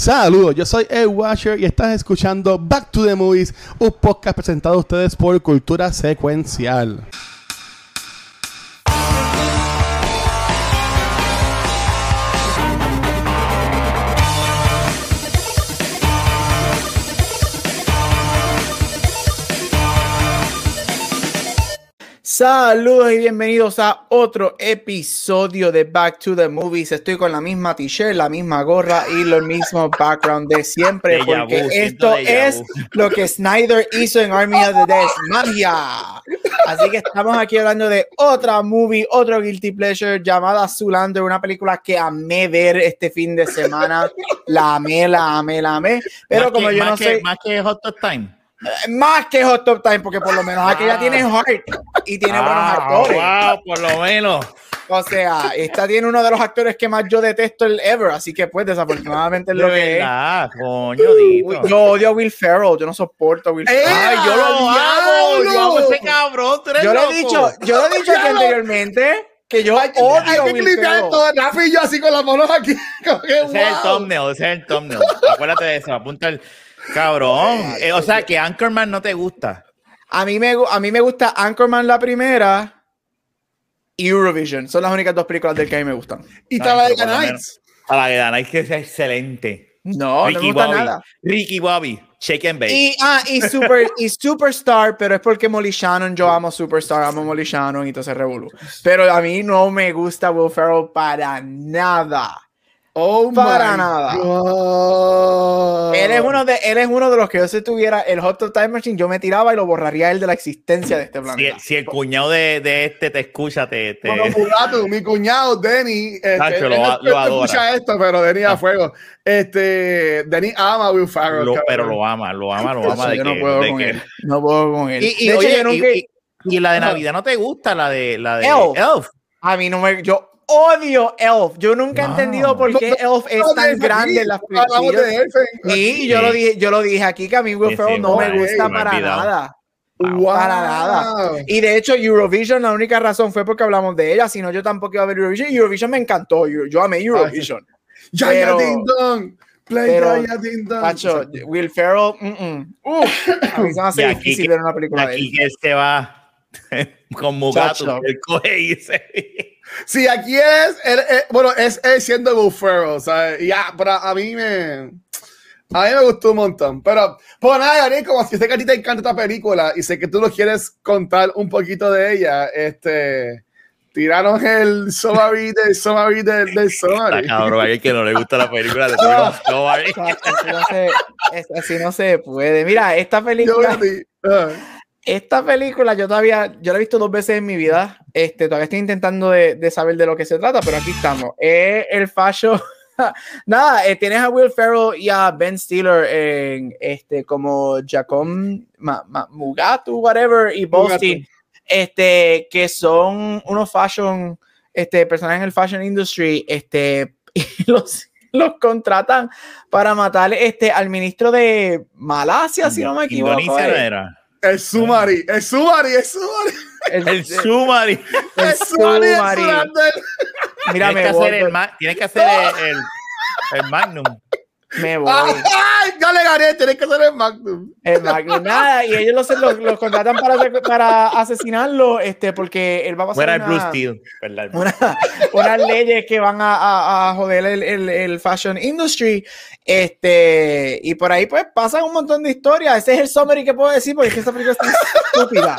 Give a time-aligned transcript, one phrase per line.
[0.00, 4.76] Saludos, yo soy Ed Washer y estás escuchando Back to the Movies, un podcast presentado
[4.76, 7.06] a ustedes por Cultura Secuencial.
[22.40, 26.90] Saludos y bienvenidos a otro episodio de Back to the Movies.
[26.90, 31.68] Estoy con la misma t-shirt, la misma gorra y lo mismo background de siempre, porque
[31.70, 32.62] esto es
[32.92, 36.22] lo que Snyder hizo en Army of the Dead, magia.
[36.66, 41.82] Así que estamos aquí hablando de otra movie, otro guilty pleasure llamada Zulander, una película
[41.84, 44.10] que amé ver este fin de semana.
[44.46, 46.00] La amé, la amé, la amé.
[46.26, 48.39] Pero como yo no sé, más que Hot Time.
[48.88, 51.62] Más que Hot Top Time, porque por lo menos aquella tiene heart
[52.04, 53.16] y tiene buenos ah, actores.
[53.16, 54.46] Wow, por lo menos.
[54.92, 58.34] O sea, esta tiene uno de los actores que más yo detesto el ever, así
[58.34, 60.04] que pues desafortunadamente es lo que es.
[60.60, 61.66] Coño, dito.
[61.68, 64.18] Yo odio a Will Ferrell, yo no soporto a Will ¡Eh, Ferrell.
[64.18, 67.06] Ay, yo lo amo, yo amo ese cabrón, tú eres yo loco.
[67.06, 70.62] lo he dicho, yo lo he dicho aquí anteriormente que yo hay, odio hay que
[70.62, 71.08] Ferrell.
[71.08, 72.76] todo, Rafa y yo así con las manos aquí.
[73.04, 75.00] Como que, Ese es el thumbnail, ese es el thumbnail.
[75.32, 76.40] Acuérdate de eso, apunta el
[76.92, 77.74] cabrón.
[77.80, 79.64] Eh, o sea, que Anchorman no te gusta.
[80.08, 82.84] A mí me a mí me gusta Anchorman la primera
[83.96, 86.24] y Eurovision, son las únicas dos películas del que a mí me gustan.
[86.48, 87.60] Y Talladega Nights.
[87.86, 89.80] A la que ser excelente.
[89.84, 90.78] No, no me Ricky gusta Bobby.
[90.78, 91.02] nada.
[91.22, 92.72] Ricky Bobby, shake and bake.
[92.72, 97.24] Y, ah, y, super, y Superstar, pero es porque Molly Shannon, yo amo Superstar, amo
[97.24, 98.48] Molly Shannon y todo ese revolú.
[98.82, 102.49] Pero a mí no me gusta Will Ferrell para nada.
[102.92, 104.16] Oh Para my nada.
[104.16, 105.94] God.
[105.94, 108.38] Él es, uno de, él es uno de los que yo si tuviera el Hot
[108.38, 111.04] Tub Time Machine, yo me tiraba y lo borraría a él de la existencia de
[111.04, 111.58] este Si, planeta.
[111.60, 113.94] si el cuñado de, de este te escucha, te.
[113.94, 114.08] te...
[114.08, 117.44] Bueno, Mulato, mi cuñado Denny, este, Tacho, él lo no- él lo no adora.
[117.46, 118.56] escucha esto, pero Denny a Ah.
[118.56, 118.92] fuego.
[119.24, 121.44] Este, Denny ama a Will Ferrell.
[121.44, 123.08] lo- pero lo ama, lo ama, lo ama.
[123.10, 124.02] de yo no que- puedo de con que- él.
[124.24, 125.04] No puedo con él.
[125.04, 125.98] Y, y, De hecho, oye, yo nunca- y-
[126.44, 126.80] y- y la de.
[126.80, 128.76] Navidad no te gusta, la de la de Elf.
[128.76, 129.06] Elf.
[129.42, 130.02] A mí no me.
[130.02, 131.56] Yo odio Elf.
[131.58, 135.24] Yo nunca he entendido por qué Elf es No, tan de- grande en las películas.
[135.64, 138.02] Y yo lo dije, yo lo dije aquí que a mí Will Sí, Ferrell sí,
[138.02, 139.56] no me gusta para nada.
[139.98, 140.24] Wow.
[140.34, 141.32] Para nada.
[141.46, 144.62] Y de hecho, Eurovision, la única razón fue porque hablamos de ella, si no, yo
[144.62, 145.48] tampoco iba a ver Eurovision.
[145.50, 146.46] Eurovision me encantó.
[146.48, 147.66] Yo, yo amé Eurovision.
[148.12, 149.32] Ya, ya, ding dong.
[149.64, 150.80] Play pero, ya, ya, ding dong.
[150.80, 152.74] Macho, Will Ferrell, mm, mm.
[152.82, 155.32] Uf, a mí se me hace Y difícil que- ver una película de Aquí él.
[155.36, 156.32] que él se va
[157.14, 159.49] con Mugato, él coge y se...
[159.86, 163.40] Sí, aquí es, él, él- bueno, es él siendo Will Ferrell, ¿sabes?
[163.46, 164.90] Ya, pero a mí me,
[165.72, 166.82] a mí me gustó un montón.
[166.82, 169.82] Pero, pues nada, Gabriel, como si sé que a ti te encanta esta película y
[169.82, 173.44] sé que tú nos quieres contar un poquito de ella, este,
[173.92, 177.26] tiraron el summary del summary del, del summary.
[177.26, 178.94] cabrón, hay que no le gusta la película de.
[178.96, 180.90] Así no, se,
[181.58, 182.64] así no se puede.
[182.64, 183.78] Mira, esta Yo película,
[184.24, 184.48] ah,
[185.04, 187.98] esta película yo todavía, yo la he visto dos veces en mi vida.
[188.12, 191.32] Este, todavía estoy intentando de, de saber de lo que se trata, pero aquí estamos.
[191.38, 192.60] Es el fallo.
[193.46, 199.04] Nada, eh, tienes a Will Ferrell y a Ben Stiller en este como Giacom Ma-
[199.08, 201.26] Ma- Mugatu, whatever, y Bolstein,
[201.64, 204.38] este, que son unos fashion,
[204.74, 209.30] este, personajes en el fashion industry, este, y los, los contratan
[209.70, 213.40] para matar este, al ministro de Malasia, si no me equivoco.
[213.40, 213.86] Indonesia eh.
[213.86, 214.19] era.
[214.42, 216.54] El summary, el summary, el summary,
[216.90, 217.92] El, El Sumari.
[217.92, 219.42] el el el Sumari.
[219.42, 219.70] summary.
[220.72, 222.76] Mira, Tienes que hacer voy, el, ma- tienes que hacer el, el,
[223.64, 224.04] el Magnum.
[224.78, 225.10] Me voy.
[225.12, 227.70] Ay, dale, Gabriel, tienes que hacer el Magnum.
[227.82, 232.98] El Magnum, nada, y ellos los, los, los contratan para, para asesinarlo, este, porque él
[232.98, 234.02] va a pasar Fuera el Blue una- Steel.
[234.22, 234.48] ¿verdad?
[234.52, 234.98] una-
[235.32, 239.24] unas leyes que van a, a- a joder el, el- el fashion industry.
[239.64, 242.78] Este, y por ahí pues pasan un montón de historias.
[242.78, 244.68] Ese es el summary que puedo decir porque es que esta película es
[245.14, 245.56] estúpida.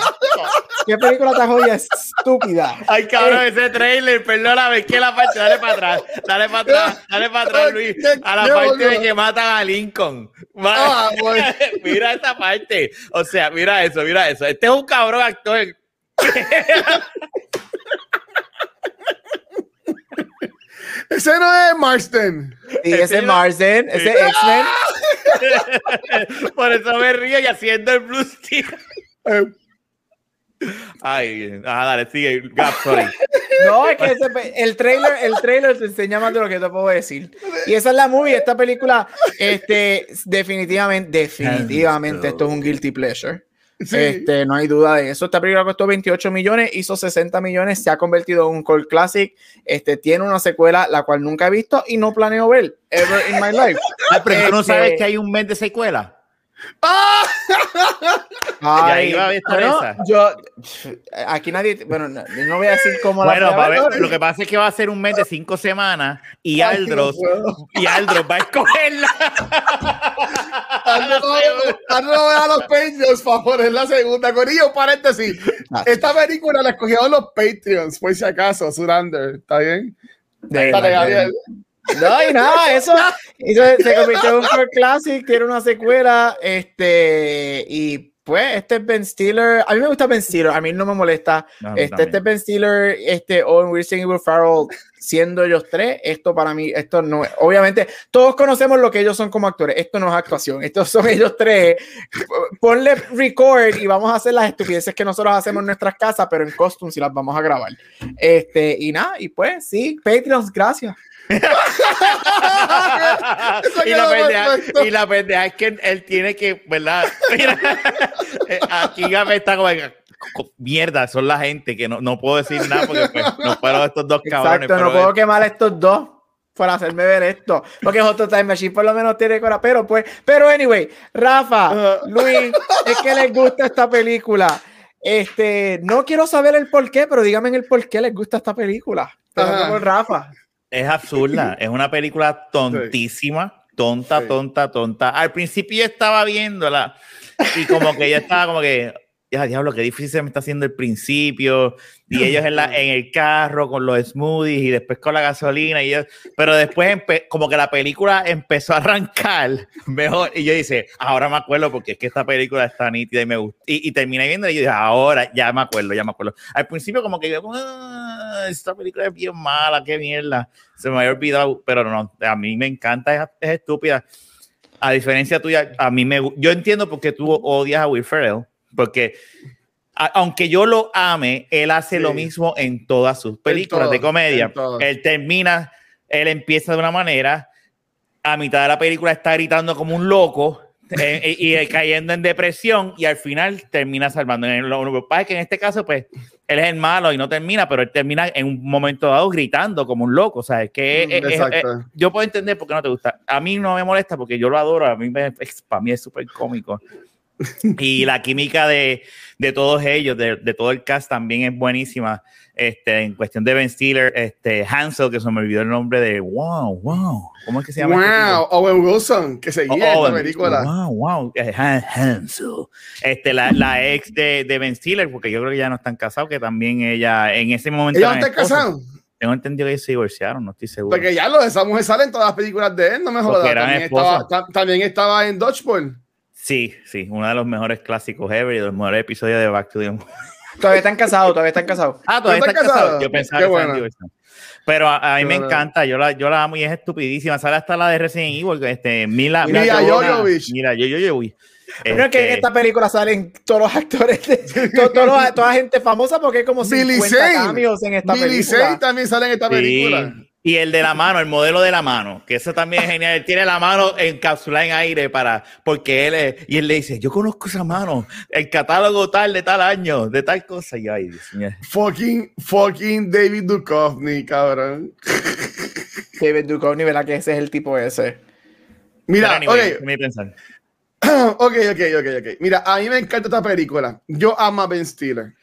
[0.85, 2.75] ¿Qué película tan jodida estúpida?
[2.87, 7.29] Ay, cabrón, ese trailer, perdóname, que la parte, dale para atrás, dale para atrás, dale
[7.29, 9.00] para atrás, Luis, a la parte.
[9.01, 10.31] Que matan a Lincoln.
[10.53, 11.09] Bueno.
[11.83, 14.45] mira esa parte, o sea, mira eso, mira eso.
[14.45, 15.67] Este es un cabrón actor.
[21.09, 22.55] Ese no es Marsden.
[22.83, 24.65] Y ese Ese- Marsden, ese X-Men.
[26.55, 28.65] Por eso me río y haciendo el Blue Steel.
[31.01, 33.05] Ay, ah, dale, sigue, Gap, sorry.
[33.65, 36.67] No, es que ese el trailer, el trailer te enseña más de lo que te
[36.69, 37.29] puedo decir.
[37.67, 43.43] Y esa es la movie, esta película, este, definitivamente, definitivamente, esto es un guilty pleasure.
[43.79, 43.97] Sí.
[43.97, 45.25] Este, no hay duda de eso.
[45.25, 49.33] Esta película costó 28 millones, hizo 60 millones, se ha convertido en un cult classic.
[49.65, 53.35] Este, tiene una secuela, la cual nunca he visto y no planeo ver ever in
[53.39, 53.79] my life.
[54.11, 56.20] Ah, pero tú no Este- sabes que hay un mes de secuela.
[56.81, 57.23] ¡Ah!
[58.61, 60.29] Ay, iba a bueno, yo,
[61.27, 63.69] aquí nadie, bueno, no, no voy a decir cómo la Bueno, fui a va a
[63.69, 63.97] ver, ver, ¿no?
[63.97, 66.77] lo que pasa es que va a ser un mes de cinco semanas y Ay,
[66.77, 69.07] Aldros, no y Aldros va a escogerla.
[70.85, 71.15] Ando
[71.89, 74.33] ando a los Patreons para poner la segunda.
[74.33, 75.39] Corillo, paréntesis.
[75.71, 75.83] Ah.
[75.85, 79.35] Esta película la escogieron los Patreons, por si acaso, Surander.
[79.35, 79.95] ¿Está bien?
[80.41, 81.31] De- Dale, Gabriel.
[81.99, 82.93] No, y nada, eso,
[83.39, 88.85] eso se convirtió en un cult classic, tiene una secuela, este, y pues, este es
[88.85, 92.03] Ben Stiller, a mí me gusta Ben Stiller, a mí no me molesta, No, este,
[92.03, 94.67] este Ben Stiller, este, Owen Wilson y Will Ferrell,
[94.99, 99.31] siendo ellos tres, esto para mí, esto no obviamente, todos conocemos lo que ellos son
[99.31, 101.77] como actores, esto no es actuación, estos son ellos tres,
[102.59, 106.43] ponle record y vamos a hacer las estupideces que nosotros hacemos en nuestras casas, pero
[106.43, 107.71] en costumes y las vamos a grabar,
[108.17, 110.95] este, y nada, y pues, sí, Patreons, gracias.
[113.85, 114.85] Y, la pendeja, perfecto.
[114.85, 117.05] y la pendeja es que él tiene que, ¿verdad?
[117.35, 117.57] Mira,
[118.47, 119.69] eh, aquí Gabe está como,
[120.57, 124.07] mierda, son la gente que no, no puedo decir nada porque pues, no fueron estos
[124.07, 124.63] dos cabrones.
[124.63, 126.09] Exacto, no puedo quemar a estos dos
[126.53, 127.63] por hacerme ver esto.
[127.81, 129.59] Porque Hot Time Machine por lo menos tiene cora.
[129.59, 132.01] Pero pues, pero anyway, Rafa.
[132.07, 132.51] Luis,
[132.85, 134.61] es que les gusta esta película.
[135.01, 138.53] Este, no quiero saber el por qué, pero díganme el por qué les gusta esta
[138.53, 139.11] película.
[139.35, 140.31] Rafa.
[140.71, 145.09] Es absurda, es una película tontísima, tonta, tonta, tonta.
[145.09, 146.95] Al principio yo estaba viéndola
[147.55, 148.93] y como que yo estaba como que,
[149.33, 151.75] ya diablo, qué difícil se me está haciendo el principio.
[152.09, 155.81] Y ellos en, la, en el carro con los smoothies y después con la gasolina.
[155.81, 155.99] Y yo,
[156.35, 159.51] pero después como que la película empezó a arrancar
[159.87, 160.31] mejor.
[160.35, 163.37] Y yo dije, ahora me acuerdo porque es que esta película está nítida y me
[163.37, 163.63] gusta.
[163.65, 166.35] Y, y terminé viendo y yo dije, ahora ya me acuerdo, ya me acuerdo.
[166.53, 168.00] Al principio como que yo, "Ah,
[168.49, 170.49] esta película es bien mala, qué mierda.
[170.77, 174.03] Se me había olvidado, pero no, a mí me encanta, es, es estúpida.
[174.79, 178.45] A diferencia tuya, a mí me yo entiendo por qué tú odias a Will Ferrell,
[178.75, 179.13] porque
[179.95, 182.01] a- aunque yo lo ame, él hace Sí.
[182.01, 184.51] lo mismo en todas sus películas todas, de comedia.
[184.79, 185.71] Él termina,
[186.09, 187.49] él empieza de una manera,
[188.23, 190.61] a mitad de la película está gritando como un loco
[190.99, 194.47] eh, y, y cayendo en depresión y al final termina salvando.
[194.47, 196.05] Lo lo que pasa es que en este caso, pues,
[196.47, 199.85] él es el malo y no termina, pero él termina en un momento dado gritando
[199.85, 200.39] como un loco.
[200.39, 202.89] O sea, es que Mm, eh, eh, eh, yo puedo entender por qué no te
[202.89, 203.19] gusta.
[203.25, 205.31] A mí no me molesta porque yo lo adoro, a mí me,
[205.67, 206.79] para mí es súper cómico.
[207.79, 209.03] Y la química de,
[209.37, 212.23] de todos ellos, de, de todo el cast también es buenísima.
[212.53, 216.19] Este, en cuestión de Ben Stiller, este, Hansel, que se me olvidó el nombre de
[216.19, 217.31] Wow, wow.
[217.45, 217.95] ¿Cómo es que se llama?
[217.95, 218.33] este?
[218.35, 220.61] Wow, Owen Wilson, que seguía Oh, esta película.
[220.63, 221.33] Wow, wow.
[221.55, 222.65] Han- Hansel.
[223.01, 225.95] Este, la, la ex de, de Ben Stiller, porque yo creo que ya no están
[225.95, 227.99] casados, que también ella en ese momento.
[227.99, 228.81] ¿Ellos no están casados?
[229.17, 230.95] Tengo entendido que ellos se divorciaron, no estoy seguro.
[230.97, 233.21] Porque ya lo de esa mujer sale en todas las películas de él, no me
[233.21, 233.53] jodas.
[233.55, 235.95] También estaba, ta- también estaba en Dodgeball.
[236.43, 239.69] Sí, sí, uno de los mejores clásicos ever y de los mejores episodios de Back
[239.71, 239.91] to the
[240.59, 241.97] Todavía están casados, todavía están casados.
[242.07, 242.81] Ah, todavía ¿No están están casados.
[242.83, 243.03] casados?
[243.03, 243.75] Yo pensaba Qué que estaban bueno.
[243.75, 244.11] divorciados.
[244.65, 247.37] Pero a, a mí Qué me encanta, yo la, yo la amo y es estupidísima.
[247.37, 250.09] Sale hasta la de Resident Evil, este, Mila, Mila Jovovich.
[250.09, 250.51] Jovovich.
[250.51, 251.35] Mira, yo, yo, yo, uy.
[251.83, 254.37] Creo que en Este, esta película salen todos los actores, de,
[254.69, 257.33] to- todos los- toda gente famosa porque hay como Billy 50 Zane.
[257.33, 258.59] cameos en esta Billy película.
[258.65, 259.53] Zane también sale en esta sí.
[260.43, 263.17] Y el de la mano, el modelo de la mano, que eso también es genial.
[263.17, 266.97] Él tiene la mano encapsulada en aire para, porque él es, y él le dice,
[266.97, 270.79] yo conozco esa mano, el catálogo tal de tal año, de tal cosa.
[270.79, 271.49] Y ay, Dios mío.
[271.69, 274.93] Fucking, fucking David Duchovny, cabrón.
[276.19, 277.05] David Duchovny, ¿verdad?
[277.05, 278.17] Que ese es el tipo ese.
[279.05, 280.35] Mira, anyway, ok, me pensar.
[281.01, 282.27] ok, ok, ok, ok.
[282.39, 284.01] Mira, a mí me encanta esta película.
[284.07, 285.33] Yo amo a Ben Stiller.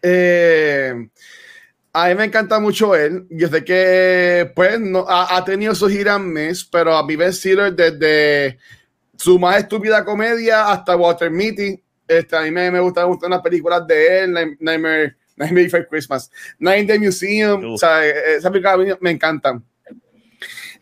[0.00, 0.94] Eh,
[2.04, 3.26] a mí me encanta mucho él.
[3.30, 7.32] Yo sé que, pues, no, ha, ha tenido sus giras mes, pero a mí Ben
[7.32, 8.58] Stiller desde
[9.16, 13.86] su más estúpida comedia hasta Water Mitty, este, a mí me, me gustan, las películas
[13.86, 17.74] de él, Night- Nightmare, Nightmare Before Christmas, Night in the Museum, Uf.
[17.74, 19.64] o sea, eh, esa película a mí me encantan.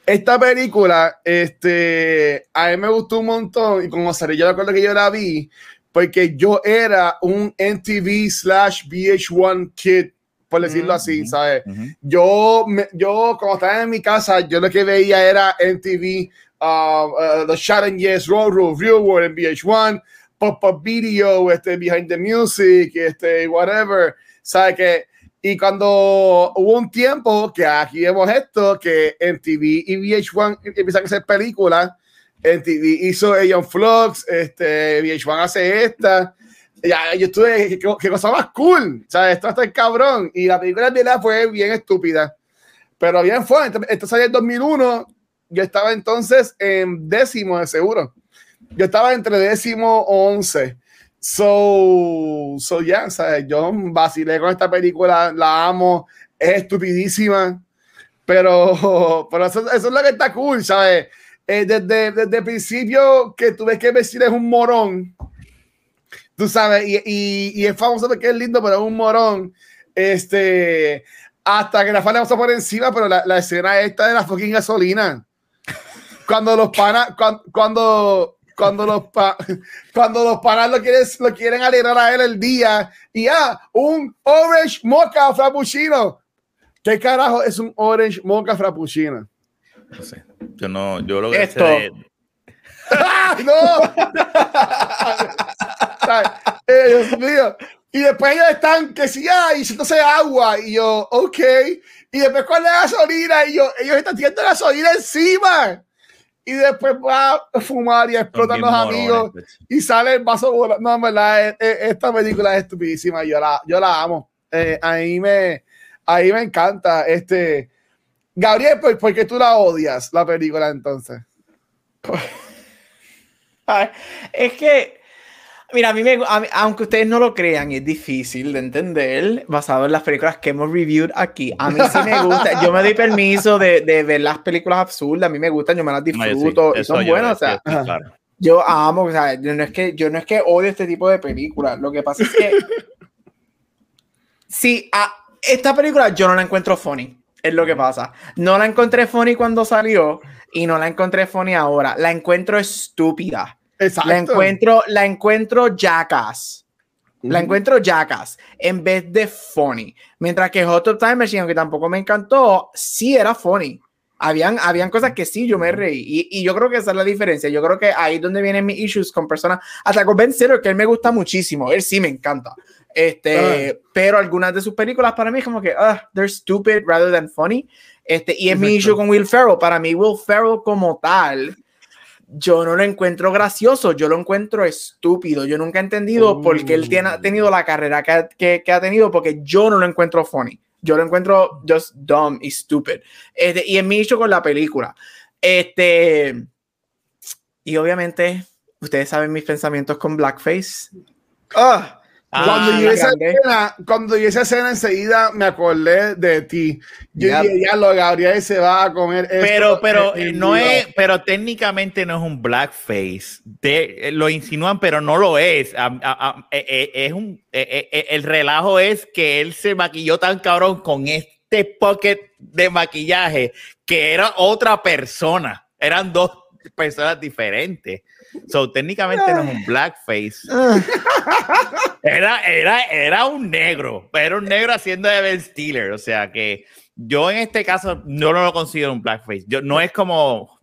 [0.04, 4.82] Esta película, este, a mí me gustó un montón y como salí, yo recuerdo que
[4.82, 5.50] yo la vi
[5.90, 10.10] porque yo era un MTV slash VH1 kid,
[10.48, 11.30] por decirlo así, Ujú.
[11.30, 11.62] ¿sabes?
[11.66, 11.82] Ujú.
[12.00, 17.42] Yo, me- yo, cuando estaba en mi casa, yo lo que veía era MTV, uh,
[17.42, 20.02] uh, The Yes, Road World en VH1,
[20.38, 24.76] Pop Up Video, este, Behind the Music, este, whatever, ¿sabes?
[24.76, 25.04] Que,
[25.42, 31.04] y cuando hubo un tiempo que aquí vemos esto, que MTV y VH1 empiezan a
[31.06, 31.90] hacer películas,
[32.42, 36.34] MTV hizo Young Flux, este, VH1 hace esta,
[36.82, 40.60] ya, yo estuve, qué, cosa más cool, o sea, esto está el cabrón, y la
[40.60, 42.36] película en realidad fue bien estúpida,
[42.98, 45.06] pero bien fue, esto, salió en 2001,
[45.48, 48.14] yo estaba entonces en décimo de seguro,
[48.70, 50.76] yo estaba entre décimo o once,
[51.18, 53.46] so, so ya, yeah, ¿sabes?
[53.48, 56.06] yo vacilé con esta película, la amo,
[56.38, 57.60] es estupidísima,
[58.24, 61.06] pero, pero eso, eso es lo que está cool, ¿sabes?
[61.48, 65.15] Eh, desde, desde el principio que tú ves que Vestir es un morón,
[66.36, 69.54] tú sabes, y, y, y, es famoso porque es lindo, pero es un morón,
[69.94, 71.04] este,
[71.42, 74.52] hasta que la falda pasa por encima, pero la, la, escena esta de la fucking
[74.52, 75.26] gasolina,
[76.26, 79.36] cuando los panas, cuando, cuando, cuando los, pa,
[79.94, 84.14] cuando los panas lo quieren, lo quieren alegrar a él el día, y ah, un
[84.22, 86.20] orange mocha frappuccino,
[86.82, 89.26] ¿qué carajo es un orange mocha frappuccino?
[89.88, 90.22] No sé.
[90.56, 91.64] Yo no, yo lo que Esto.
[91.64, 91.92] sé
[93.44, 93.82] ¡No!
[96.66, 97.56] eh, Dios mío.
[97.92, 100.58] Y después ellos están que si hay, si entonces agua.
[100.58, 101.38] Y yo, ok.
[102.12, 105.82] Y después con la gasolina, y yo, ellos están tirando gasolina encima.
[106.44, 109.32] Y después va a fumar y explotan los amigos.
[109.68, 110.82] Y sale el vaso volando.
[110.82, 113.24] No, en verdad, eh, eh, esta película es estupidísima.
[113.24, 114.30] Yo la, yo la amo.
[114.50, 115.64] Eh, ahí me,
[116.04, 117.06] ahí me encanta.
[117.06, 117.70] Este,
[118.34, 121.20] Gabriel, ¿por, ¿por qué tú la odias, la película entonces?
[123.66, 123.88] Ay,
[124.32, 125.00] es que,
[125.72, 129.44] mira, a mí, me, a mí, aunque ustedes no lo crean, es difícil de entender
[129.48, 131.52] basado en las películas que hemos reviewed aquí.
[131.58, 135.28] A mí sí me gusta, yo me doy permiso de, de ver las películas absurdas,
[135.28, 137.72] a mí me gustan, yo me las disfruto sí, y son buenas, o sea, sí,
[137.84, 138.12] claro.
[138.38, 141.08] yo amo, o sea, yo no es que yo no es que odio este tipo
[141.08, 142.52] de películas, lo que pasa es que
[144.46, 148.12] sí, a, esta película yo no la encuentro funny, es lo que pasa.
[148.36, 150.20] No la encontré funny cuando salió
[150.52, 151.94] y no la encontré funny ahora.
[151.96, 153.55] La encuentro estúpida.
[153.78, 154.08] Exacto.
[154.08, 156.64] La encuentro, la encuentro jackass.
[157.22, 159.94] La encuentro jackass en vez de funny.
[160.20, 163.80] Mientras que Hot Top Time Machine, aunque tampoco me encantó, sí era funny.
[164.18, 166.02] Habían, habían cosas que sí yo me reí.
[166.06, 167.50] Y, y, yo creo que esa es la diferencia.
[167.50, 169.58] Yo creo que ahí es donde vienen mis issues con personas.
[169.84, 171.70] Hasta con Ben Stiller, que él me gusta muchísimo.
[171.70, 172.54] Él sí me encanta.
[172.94, 173.88] Este, uh.
[173.92, 177.28] pero algunas de sus películas para mí es como que, uh, they're stupid rather than
[177.28, 177.68] funny.
[178.04, 178.66] Este, y es Exacto.
[178.66, 179.58] mi issue con Will Ferrell.
[179.58, 181.54] Para mí, Will Ferrell como tal,
[182.28, 185.44] yo no lo encuentro gracioso, yo lo encuentro estúpido.
[185.44, 186.42] Yo nunca he entendido uh.
[186.42, 189.70] por qué él tiene, ha tenido la carrera que, que, que, ha tenido, porque yo
[189.70, 190.60] no lo encuentro funny.
[190.82, 193.00] Yo lo encuentro just dumb y stupid.
[193.34, 194.94] Este, y es mi issue con la película.
[195.40, 196.46] Este,
[197.64, 198.44] y obviamente,
[198.80, 200.90] ustedes saben mis pensamientos con Blackface.
[201.54, 202.00] Ah.
[202.44, 206.80] Cuando, ah, yo esa escena, cuando esa escena enseguida me acordé de ti.
[207.12, 207.42] Yo yep.
[207.42, 209.46] dije, ya lo Gabriel se va a comer esto.
[209.46, 213.40] Pero, pero no es, pero técnicamente no es un blackface.
[213.44, 215.74] De, lo insinúan, pero no lo es.
[215.74, 221.06] A, a, a, es un, el relajo es que él se maquilló tan cabrón con
[221.08, 223.52] este pocket de maquillaje
[223.84, 225.66] que era otra persona.
[225.78, 226.30] Eran dos
[226.74, 228.02] personas diferentes.
[228.48, 230.36] So, técnicamente no es un blackface.
[232.02, 235.90] Era, era, era un negro, era un negro haciendo de Ben Stiller.
[235.90, 239.44] O sea que yo en este caso no lo considero un blackface.
[239.48, 240.56] Yo, no es como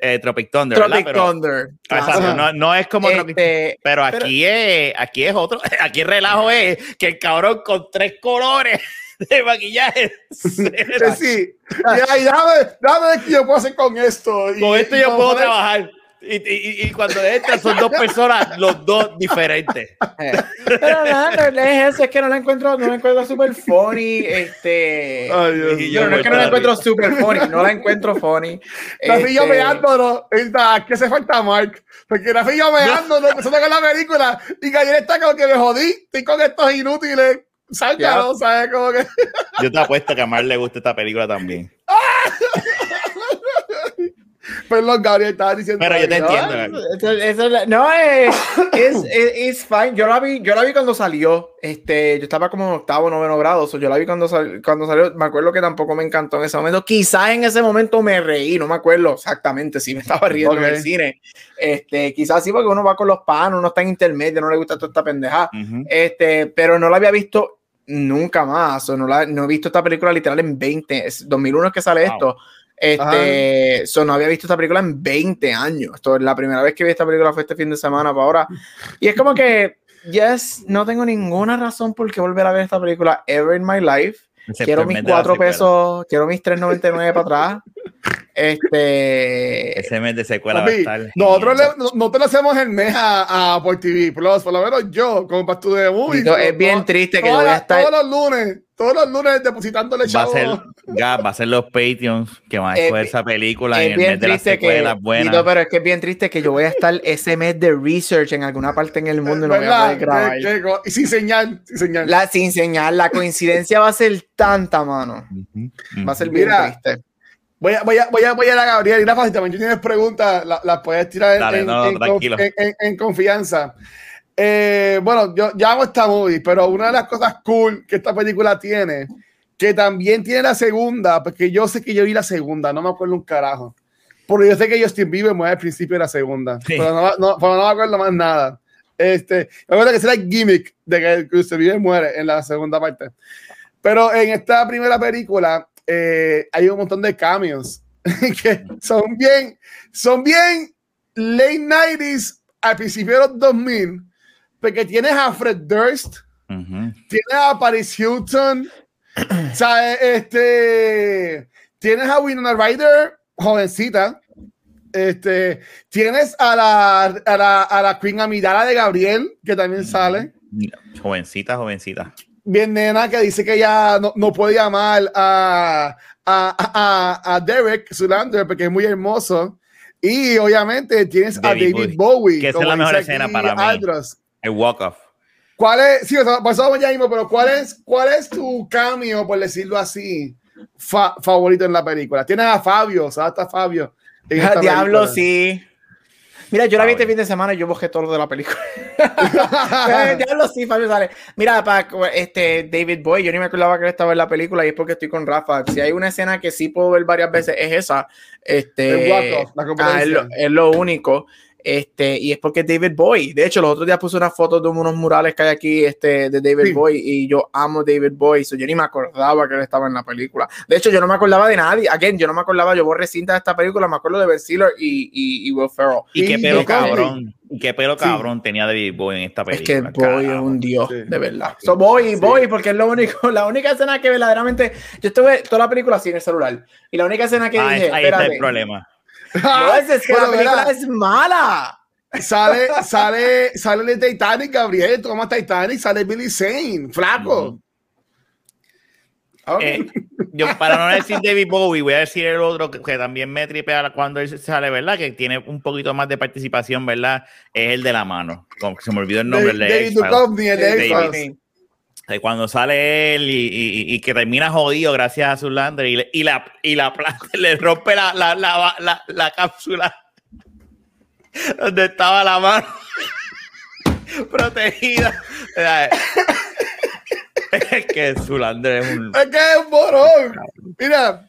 [0.00, 0.78] eh, Tropic Thunder.
[0.78, 1.12] Tropic.
[1.12, 1.70] Thunder.
[1.88, 3.36] Pero, exacto, no, no, es como este, Tropic
[3.82, 5.60] Pero aquí, pero, es, aquí es otro.
[5.80, 8.80] Aquí el relajo es que el cabrón con tres colores
[9.28, 10.12] de maquillaje.
[10.30, 11.54] sí.
[11.96, 14.46] Ya, y dame, dame qué yo puedo hacer con esto.
[14.58, 15.90] Con esto yo puedo trabajar.
[16.22, 19.96] Y, y, y, cuando entran son dos personas, los dos diferentes.
[20.66, 24.26] Pero nada, no, es eso, es que no la encuentro, no la encuentro super funny.
[24.26, 28.14] Este, Ay, Dios yo, no es que no la encuentro super funny, no la encuentro
[28.16, 28.60] funny.
[29.00, 30.28] La fui yo meándolo,
[30.86, 31.82] que se falta Mark.
[32.06, 35.46] Porque la fui yo meándolo, empezando con la película, y que ayer está como que
[35.46, 37.38] me jodí, estoy con estos inútiles.
[37.72, 38.70] Sácalo, ¿sabes?
[38.72, 39.06] Como que...
[39.62, 41.70] Yo te apuesto que a Mark le gusta esta película también.
[44.68, 45.80] Perdón, Gabriel, estaba diciendo.
[45.80, 46.80] Pero yo te entiendo.
[46.96, 48.34] Eso, eso, no, es,
[48.72, 49.94] es, es, fine.
[49.94, 51.56] Yo la vi, yo la vi cuando salió.
[51.60, 53.66] Este, yo estaba como en octavo, noveno grado.
[53.66, 55.12] So yo la vi cuando, sal, cuando salió.
[55.14, 56.84] Me acuerdo que tampoco me encantó en ese momento.
[56.84, 60.64] Quizás en ese momento me reí, no me acuerdo exactamente si me estaba riendo okay.
[60.64, 61.20] en el cine.
[61.58, 64.56] Este, quizás sí, porque uno va con los panos, uno está en intermedio, no le
[64.56, 65.50] gusta toda esta pendeja.
[65.52, 65.86] Uh -huh.
[65.88, 67.59] Este, pero no la había visto
[67.90, 68.88] nunca más.
[68.88, 71.06] O no, la, no he visto esta película literal en 20.
[71.06, 72.12] Es 2001 es que sale wow.
[72.12, 72.36] esto.
[72.76, 75.92] Este, so, no había visto esta película en 20 años.
[75.96, 78.24] Esto es la primera vez que vi esta película fue este fin de semana para
[78.24, 78.48] ahora.
[78.98, 79.78] Y es como que,
[80.10, 83.80] yes, no tengo ninguna razón por qué volver a ver esta película ever in my
[83.80, 84.18] life.
[84.56, 87.62] Quiero mis cuatro pesos, quiero mis 3.99 para atrás.
[88.34, 89.78] Este.
[89.78, 91.12] Ese mes de secuela Papi, va a estar.
[91.14, 91.64] nosotros, le,
[91.94, 95.44] nosotros le hacemos el mes a, a por TV Plus, por lo menos yo, como
[95.46, 96.20] para tu de movie.
[96.20, 97.82] Tito, es bien triste que yo voy a estar.
[97.84, 100.32] Todos los lunes, todos los lunes depositándole Va a chavos.
[100.32, 100.46] ser,
[100.96, 103.98] va a ser los Patreons que van a Eh, escoger esa película en Es el
[103.98, 104.66] bien mes de las triste que.
[104.66, 105.30] secuelas buenas.
[105.32, 107.72] Tito, pero es que es bien triste que yo voy a estar ese mes de
[107.76, 110.38] research en alguna parte en el mundo y no voy a poder grabar.
[110.84, 112.08] Y sin señal, sin señal.
[112.08, 115.26] La, sin señal, la coincidencia va a ser tanta, mano.
[116.08, 117.02] Va a ser bien Mira, triste.
[117.60, 119.56] Voy a, voy, a, voy, a, voy a ir a Gabriel y Rafa, si también
[119.58, 123.74] tienes preguntas, las la puedes tirar en, Dale, en- no, en en- en- confianza.
[124.36, 128.14] Eh, bueno, yo ya hago esta movie, pero una de las cosas cool que esta
[128.14, 129.06] película tiene,
[129.58, 132.88] que también tiene la segunda, porque yo sé que yo vi la segunda, no me
[132.88, 133.76] acuerdo un carajo.
[134.26, 136.76] Porque yo sé que Justin Bieber muere al principio de la segunda, Sí.
[136.78, 138.58] pero, no, no- pero no me acuerdo más nada.
[138.96, 142.42] Este, me acuerdo que ese era el gimmick de que Justin Bieber muere en la
[142.42, 143.10] segunda parte.
[143.82, 147.82] Pero en esta primera película eh, hay un montón de cambios
[148.42, 149.58] que son bien,
[149.92, 150.72] son bien
[151.14, 154.00] late 90s al principio de los 2000,
[154.60, 158.68] porque tienes a Fred Durst, tienes a Paris Hilton,
[159.16, 161.48] o sea, este,
[161.80, 164.20] tienes a Winona Ryder, jovencita,
[164.92, 170.34] este, tienes a la, a la, a la Queen Amidala de Gabriel, que también sale.
[171.02, 172.14] Jovencita, jovencita.
[172.44, 177.92] Bien nena que dice que ya no, no puede llamar a, a, a, a Derek
[177.94, 179.58] Zulander porque es muy hermoso.
[180.00, 182.40] Y obviamente tienes a David Bowie, Bowie.
[182.40, 183.62] que esa es la mejor escena aquí para mí.
[183.62, 184.16] Aldros.
[184.40, 184.96] El walk-off.
[185.56, 186.08] ¿Cuál es?
[186.08, 189.76] Sí, o sea, pasamos ya mismo, pero ¿cuál es, cuál es tu cameo, por decirlo
[189.76, 190.34] así,
[190.78, 192.24] fa- favorito en la película?
[192.24, 193.94] Tienes a Fabio, o sea, hasta Fabio.
[194.28, 195.08] Diablo, película.
[195.08, 195.62] sí.
[196.50, 198.28] Mira, yo la vi este fin de semana y yo busqué todo lo de la
[198.28, 198.58] película.
[199.00, 201.10] Eh, Diablo, sí, Fabio sale.
[201.36, 204.64] Mira, para este David Boy, yo ni me acordaba que él estaba en la película
[204.64, 205.64] y es porque estoy con Rafa.
[205.72, 208.08] Si hay una escena que sí puedo ver varias veces, es esa.
[208.42, 211.26] Este, El walk-off, la ah, lo, es lo único.
[211.64, 213.32] Este, y es porque David Boy.
[213.32, 216.30] De hecho, los otros días puse una foto de unos murales que hay aquí este,
[216.30, 216.72] de David Sí.
[216.72, 218.44] Boy y yo amo David Boy.
[218.44, 220.48] So yo ni me acordaba que él estaba en la película.
[220.68, 221.88] De hecho, yo no me acordaba de nadie.
[221.88, 222.74] Again, yo no me acordaba.
[222.74, 223.88] Yo borré cinta de esta película.
[223.88, 226.00] Me acuerdo de Ben Stiller y, y, y Will Ferrell.
[226.14, 227.34] Y qué pelo cabrón.
[227.52, 228.04] Y qué pelo Sí.
[228.04, 230.08] cabrón tenía David Bowie en esta Es que película.
[230.14, 231.02] Boy es un dios, Sí.
[231.06, 231.56] de verdad.
[231.60, 232.20] So, voy, Sí.
[232.20, 234.72] voy, porque es lo único, la única escena que verdaderamente.
[235.02, 236.64] Yo estuve toda la película así en el celular.
[236.90, 238.86] Y la única escena que Ah, dije, ahí está el problema.
[239.42, 240.70] No, es, es que Bueno, la película ¿verdad?
[240.70, 241.80] es mala.
[242.20, 247.60] Sale, sale, sale de Titanic, Gabriel, toma Titanic, sale Billy Zane, flaco.
[249.60, 249.86] Eh,
[250.32, 253.46] yo, para no decir David Bowie, voy a decir el otro que, que también me
[253.46, 254.98] tripea cuando él sale, ¿verdad?
[254.98, 257.24] Que tiene un poquito más de participación, ¿verdad?
[257.52, 258.46] Es el de la mano.
[258.60, 259.50] Como que se me olvidó el nombre.
[259.52, 260.10] el de David X-Files.
[260.10, 261.32] Duchovny, el de David.
[262.10, 266.10] Eh, Cuando sale él y, y- y que termina jodido gracias a Zulander y, le-
[266.12, 269.94] y la, y la planta le rompe la, la, la, la- la cápsula
[271.58, 272.66] donde estaba la mano
[274.30, 275.22] protegida.
[277.70, 279.12] Es que Zulander es un...
[279.14, 280.36] Es que es un morón.
[280.78, 281.28] Mira,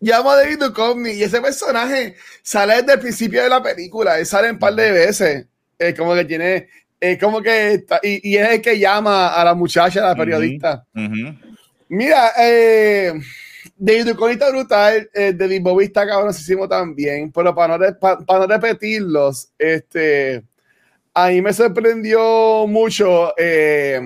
[0.00, 4.18] llamo a David Duchovny y ese personaje sale desde el principio de la película.
[4.18, 5.46] Él sale un par de veces.
[5.78, 6.68] Es como que tiene.
[7.00, 7.74] Es como que.
[7.74, 10.84] está- y, y es el que llama a la muchacha, a la periodista.
[10.94, 11.34] Ujú.
[11.88, 13.12] Mira, eh,
[13.76, 15.08] Duchovny está brutal.
[15.14, 17.30] Eh, David Bowie está cabroncísimo también.
[17.32, 20.42] Pero para no, re- para no repetirlos, este.
[21.14, 23.32] A mí me sorprendió mucho.
[23.38, 24.00] eh,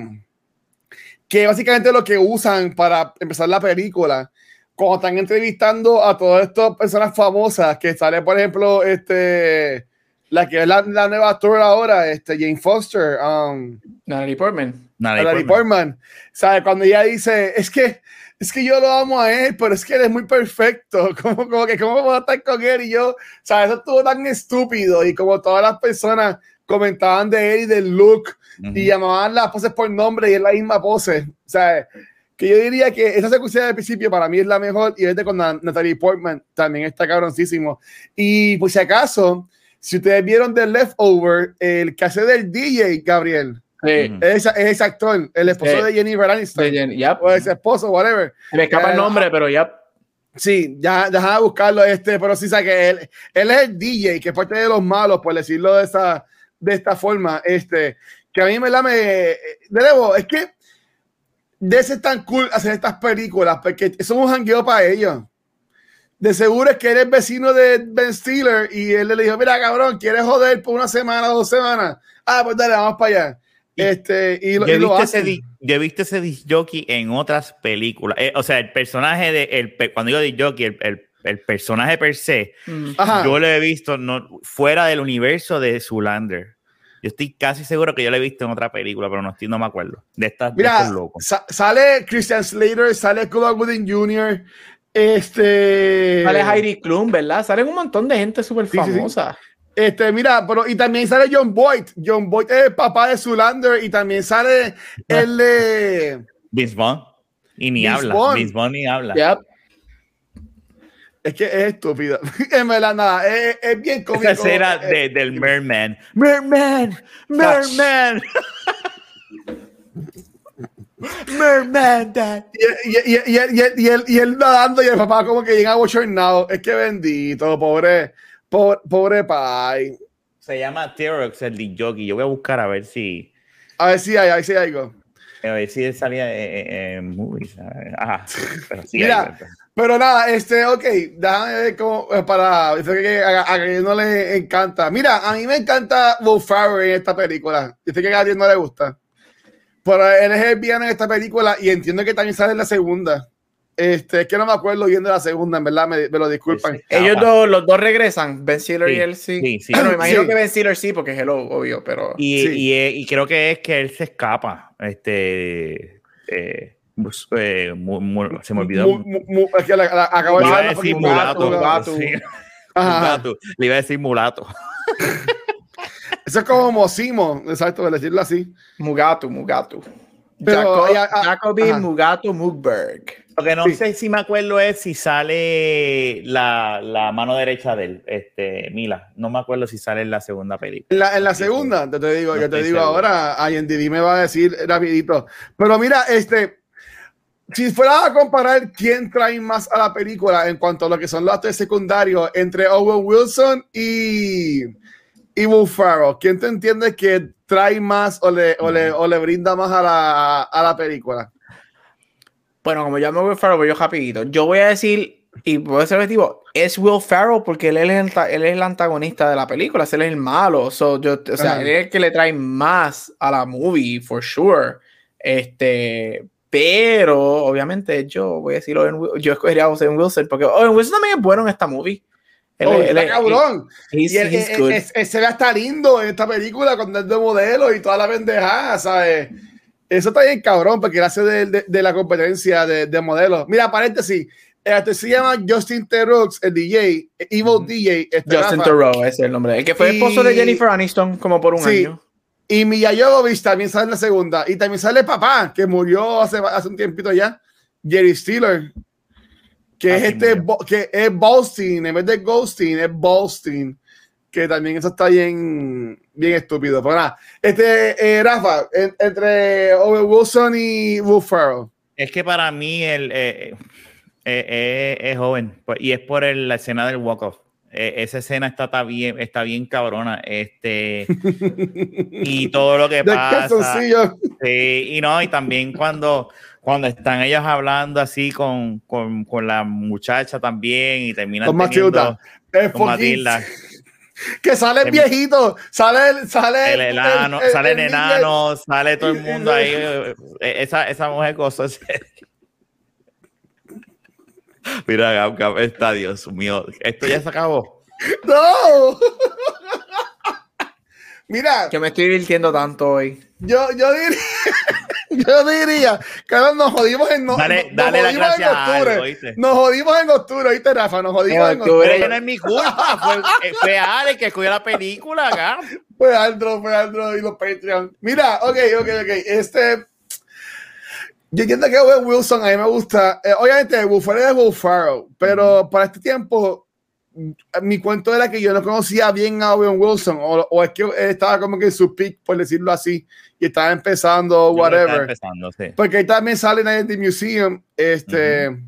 [1.29, 4.31] que básicamente lo que usan para empezar la película,
[4.75, 9.87] cuando están entrevistando a todas estas personas famosas, que sale, por ejemplo, este,
[10.31, 14.89] la que es la, la nueva actora ahora, este, Jane Foster, um, Natalie Portman.
[14.99, 15.69] Natalie Natalie Portman.
[15.93, 15.99] Portman,
[16.33, 16.63] ¿sabe?
[16.63, 18.01] Cuando ella dice, es que,
[18.39, 21.49] es que yo lo amo a él, pero es que él es muy perfecto, como,
[21.49, 22.83] como que, ¿cómo puedo estar con él?
[22.83, 23.67] Y yo, ¿sabes?
[23.71, 28.29] Eso estuvo tan estúpido, y como todas las personas comentaban de él y del look,
[28.63, 28.73] Ujú.
[28.75, 31.27] y llamaban las poses por nombre y es la misma pose.
[31.47, 31.89] O sea,
[32.37, 35.25] que yo diría que esa secuencia del principio para mí es la mejor y desde
[35.25, 37.81] con Na- Natalie Portman también está cabroncísimo.
[38.15, 39.49] Y por si acaso,
[39.81, 44.13] si ustedes vieron The Leftover, el que hace del DJ, Gabriel, Sí.
[44.21, 45.83] Es, es ese actor, el esposo Sí.
[45.85, 47.17] de Jennifer Aniston, De Jen- yep.
[47.23, 48.35] o ese esposo, whatever.
[48.51, 49.75] Se me escapa el Eh, nombre, pero ya.
[50.37, 54.21] Sí, ya deja de buscarlo, este, pero sí sabe que él, él es el DJ,
[54.21, 56.27] que es parte de los malos, por decirlo de esa,
[56.59, 57.97] de esta forma, este,
[58.31, 59.39] que a mí me la me, de
[59.71, 60.51] nuevo, es que
[61.59, 65.23] de ese es tan cool hacer estas películas, porque es un jangueo para ellos.
[66.21, 69.99] De seguro es que eres vecino de Ben Stiller y él le dijo, mira cabrón,
[69.99, 71.97] ¿quieres joder por una semana, dos semanas?
[72.27, 73.39] Ah, pues dale, vamos para allá.
[73.75, 75.25] Y- Este, y, lo, y lo hacen.
[75.61, 78.17] yo he visto ese disc jockey en otras películas.
[78.21, 79.43] Eh, o sea, el personaje de.
[79.45, 82.93] El, cuando digo disc jockey, el, el el personaje per se, Mm.
[82.97, 83.23] Ajá.
[83.25, 86.57] yo lo he visto no, fuera del universo de Zulander.
[87.03, 89.47] Yo estoy casi seguro que yo lo he visto en otra película, pero no, estoy,
[89.47, 90.03] no me acuerdo.
[90.17, 91.23] De estas de Mira, estos locos.
[91.27, 94.45] sa- sale Christian Slater, sale Cuba Gooding Jr.,
[94.93, 96.23] este...
[96.25, 97.45] Sale Heidi Klum, ¿verdad?
[97.45, 98.91] Salen un montón de gente súper Sí, sí, sí.
[98.93, 99.39] famosa.
[99.77, 101.85] Este, mira, pero y también sale John Boyd.
[102.05, 104.75] John Boyd es el papá de Zulander y también sale
[105.09, 106.25] el de...
[106.51, 107.01] Vince Vaughn.
[107.57, 108.15] Y ni Vince habla.
[108.15, 108.35] Vaughn.
[108.35, 109.15] Vince Vaughn ni habla.
[109.15, 109.39] Yep.
[111.23, 112.19] Es que es estúpido.
[112.51, 114.25] en verdad, nada, es, es bien cómico.
[114.29, 115.97] Esa escena Eh, de, del Merman.
[116.15, 116.97] Merman.
[117.29, 118.23] Merman.
[121.39, 122.47] Merman, dad.
[122.53, 125.25] Y, y, y, y, él- y, él- y, él, y él nadando y el papá
[125.25, 126.49] como que llega bochornado.
[126.51, 128.13] Es que bendito, pobre,
[128.49, 129.99] pobre, pobre pai.
[130.39, 132.07] Se llama T-Rex, el de jockey.
[132.07, 133.33] Yo voy a buscar a ver si.
[133.79, 134.95] A ver si hay, a ver si hay algo.
[135.43, 137.59] A ver si él salía en, en movies.
[137.59, 137.95] a ver.
[137.97, 138.27] Ajá.
[138.69, 139.47] Pero sí Mira, hay.
[139.75, 140.83] Pero nada, este, ok,
[141.17, 144.91] déjame ver cómo, eh, para, yo sé que a, a Gabriel no le encanta.
[144.91, 147.75] Mira, a mí me encanta Will Ferrell en esta película.
[147.87, 148.99] Yo sé que a Gabriel no le gusta.
[149.83, 152.65] Pero él es el villano en esta película y entiendo que también sale en la
[152.67, 153.29] segunda.
[153.77, 156.77] Este, es que no me acuerdo viendo la segunda, en verdad, me, me lo disculpan.
[156.77, 157.27] Sí, Ellos Capa.
[157.29, 159.41] dos, los dos regresan, Ben Stiller y Sí, él sí.
[159.41, 159.73] sí, sí.
[159.73, 160.29] Bueno, me imagino Sí.
[160.29, 162.15] que Ben Stiller sí, porque es el obvio, pero.
[162.19, 162.49] Y, Sí.
[162.59, 164.73] y, eh, y creo que es que él se escapa.
[164.79, 166.03] Este.
[166.29, 166.77] eh,
[167.37, 168.87] eh, mu- mu- se me olvidó.
[168.87, 171.41] Mu- es que la- la- acabo de Le iba a decirlo decir mulato.
[171.51, 171.97] mulato.
[171.97, 172.07] sí,
[172.77, 173.39] mulato.
[173.57, 174.47] Le iba a decir mulato.
[176.27, 178.53] Eso es como Mosimo, exacto, de decirlo así.
[178.79, 179.83] Mugatu, Mugatu.
[180.43, 181.79] Pero, Jacob, ya, ah, Jacoby ajá.
[181.81, 183.03] Mugatu Mugberg.
[183.37, 183.75] Lo que no Sí.
[183.75, 189.13] sé si me acuerdo es si sale la, la mano derecha de él, este, Mila.
[189.17, 190.87] No me acuerdo si sale en la segunda película.
[190.91, 192.83] En la, en la segunda, te, te digo, No yo te digo seguro.
[193.07, 195.27] ahora, IMDb me va a decir rapidito.
[195.57, 196.61] Pero mira, este,
[197.53, 201.09] si fuera a comparar quién trae más a la película en cuanto a lo que
[201.09, 204.65] son los actores secundarios entre Owen Wilson y,
[205.35, 209.19] y Will Ferrell, ¿quién te entiende que trae más o le, o le, o le
[209.19, 211.33] brinda más a la, a la película?
[212.63, 214.25] Bueno, como ya me voy Farrell, voy yo rapidito.
[214.25, 218.13] Yo voy a decir, y puedo ser objetivo, es Will Ferrell porque él es, el,
[218.31, 220.71] él es el antagonista de la película, él es el malo.
[220.71, 221.63] So, yo, o sea, Ajá.
[221.63, 224.77] él es el que le trae más a la movie, for sure.
[225.19, 230.75] Este, pero obviamente yo voy a decir Owen yo escogería a Owen Wilson porque Owen
[230.75, 232.03] Wilson también es bueno en esta movie.
[232.61, 233.69] Él, Oh, él está es- cabrón.
[233.91, 237.09] he's- Y él, él- él- él se ve hasta lindo en esta película con el
[237.09, 239.31] de modelo y toda la pendejada, ¿sabes?
[239.89, 243.47] Eso está bien cabrón porque él hace de, de- de la competencia de, de modelos.
[243.49, 244.27] Mira, paréntesis,
[244.63, 247.65] el actor se llama Justin Terrux, el DJ, Evil Ujú.
[247.67, 248.09] DJ.
[248.13, 248.61] este, Justin.
[248.63, 249.59] Theroux ese es el nombre.
[249.59, 251.87] El que fue Y- esposo de Jennifer Aniston como por un Sí.
[251.87, 252.01] año.
[252.47, 254.45] Y Mia Jovovich también sale en la segunda.
[254.47, 257.41] Y también sale el papá, que murió hace, hace un tiempito ya,
[257.89, 258.73] Jerry Stiller.
[259.81, 263.77] Que es este, que es Bolstein, en vez de Goldstein, es Bolstein.
[264.31, 266.81] Que también eso está bien, bien estúpido.
[266.83, 271.67] Pero nada, este, eh, Rafa, en- entre Owen Wilson y Will Ferrell.
[271.97, 273.55] Es que para mí él eh,
[274.25, 277.39] eh, eh, es joven pues, y es por el- la escena del walk-off.
[277.73, 280.21] Eh, esa escena está, está bien, está bien cabrona.
[280.25, 281.07] Este,
[282.13, 283.81] y todo lo que pasa.
[284.43, 289.65] Sí, y no, y también cuando, cuando están ellos hablando así con, con, con la
[289.65, 292.19] muchacha también y terminan Con Matilda.
[292.73, 293.43] Con Matilda.
[294.43, 299.13] Que sale el El- viejito, sale el, sale El enano, sale el enano, sale todo
[299.13, 299.73] el mundo ahí.
[299.75, 301.81] eh, eh, Esa, esa mujer ese-
[304.87, 306.67] Mira, Gab, Gab está, Dios mío.
[306.81, 307.83] Esto ya se acabó.
[308.25, 308.99] No.
[311.31, 313.25] Mira, Que me estoy divirtiendo tanto hoy.
[313.39, 314.19] yo, yo diría,
[315.11, 318.49] yo diría, que ahora nos jodimos en no, Dale, nos dale la jodimos en gracia
[318.49, 318.91] a octubre.
[318.91, 319.35] algo, ¿oíste?
[319.37, 321.03] Nos jodimos en octubre, ¿viste, Rafa?
[321.03, 321.89] Nos jodimos En en octubre.
[321.89, 325.61] Pero no es mi culpa, fue, eh, fue Ale que escogió la película, Gab.
[325.97, 327.97] Fue Andro, fue Andro y los Patreon.
[328.01, 329.09] Mira, ok, ok, ok.
[329.25, 329.87] Este.
[331.31, 333.21] Yo entiendo que Owen Wilson a mí me gusta.
[333.23, 336.67] eh, obviamente, Will Ferrell es Will pero para este tiempo,
[337.63, 340.83] mi cuento era que yo no conocía bien a Owen Wilson, o, o es que
[340.83, 343.07] él estaba como que en su peak, por decirlo así,
[343.39, 345.03] y estaba empezando, whatever.
[345.03, 345.67] empezando, sí.
[345.75, 347.63] Porque ahí también sale en The Museum.
[347.77, 348.65] Este.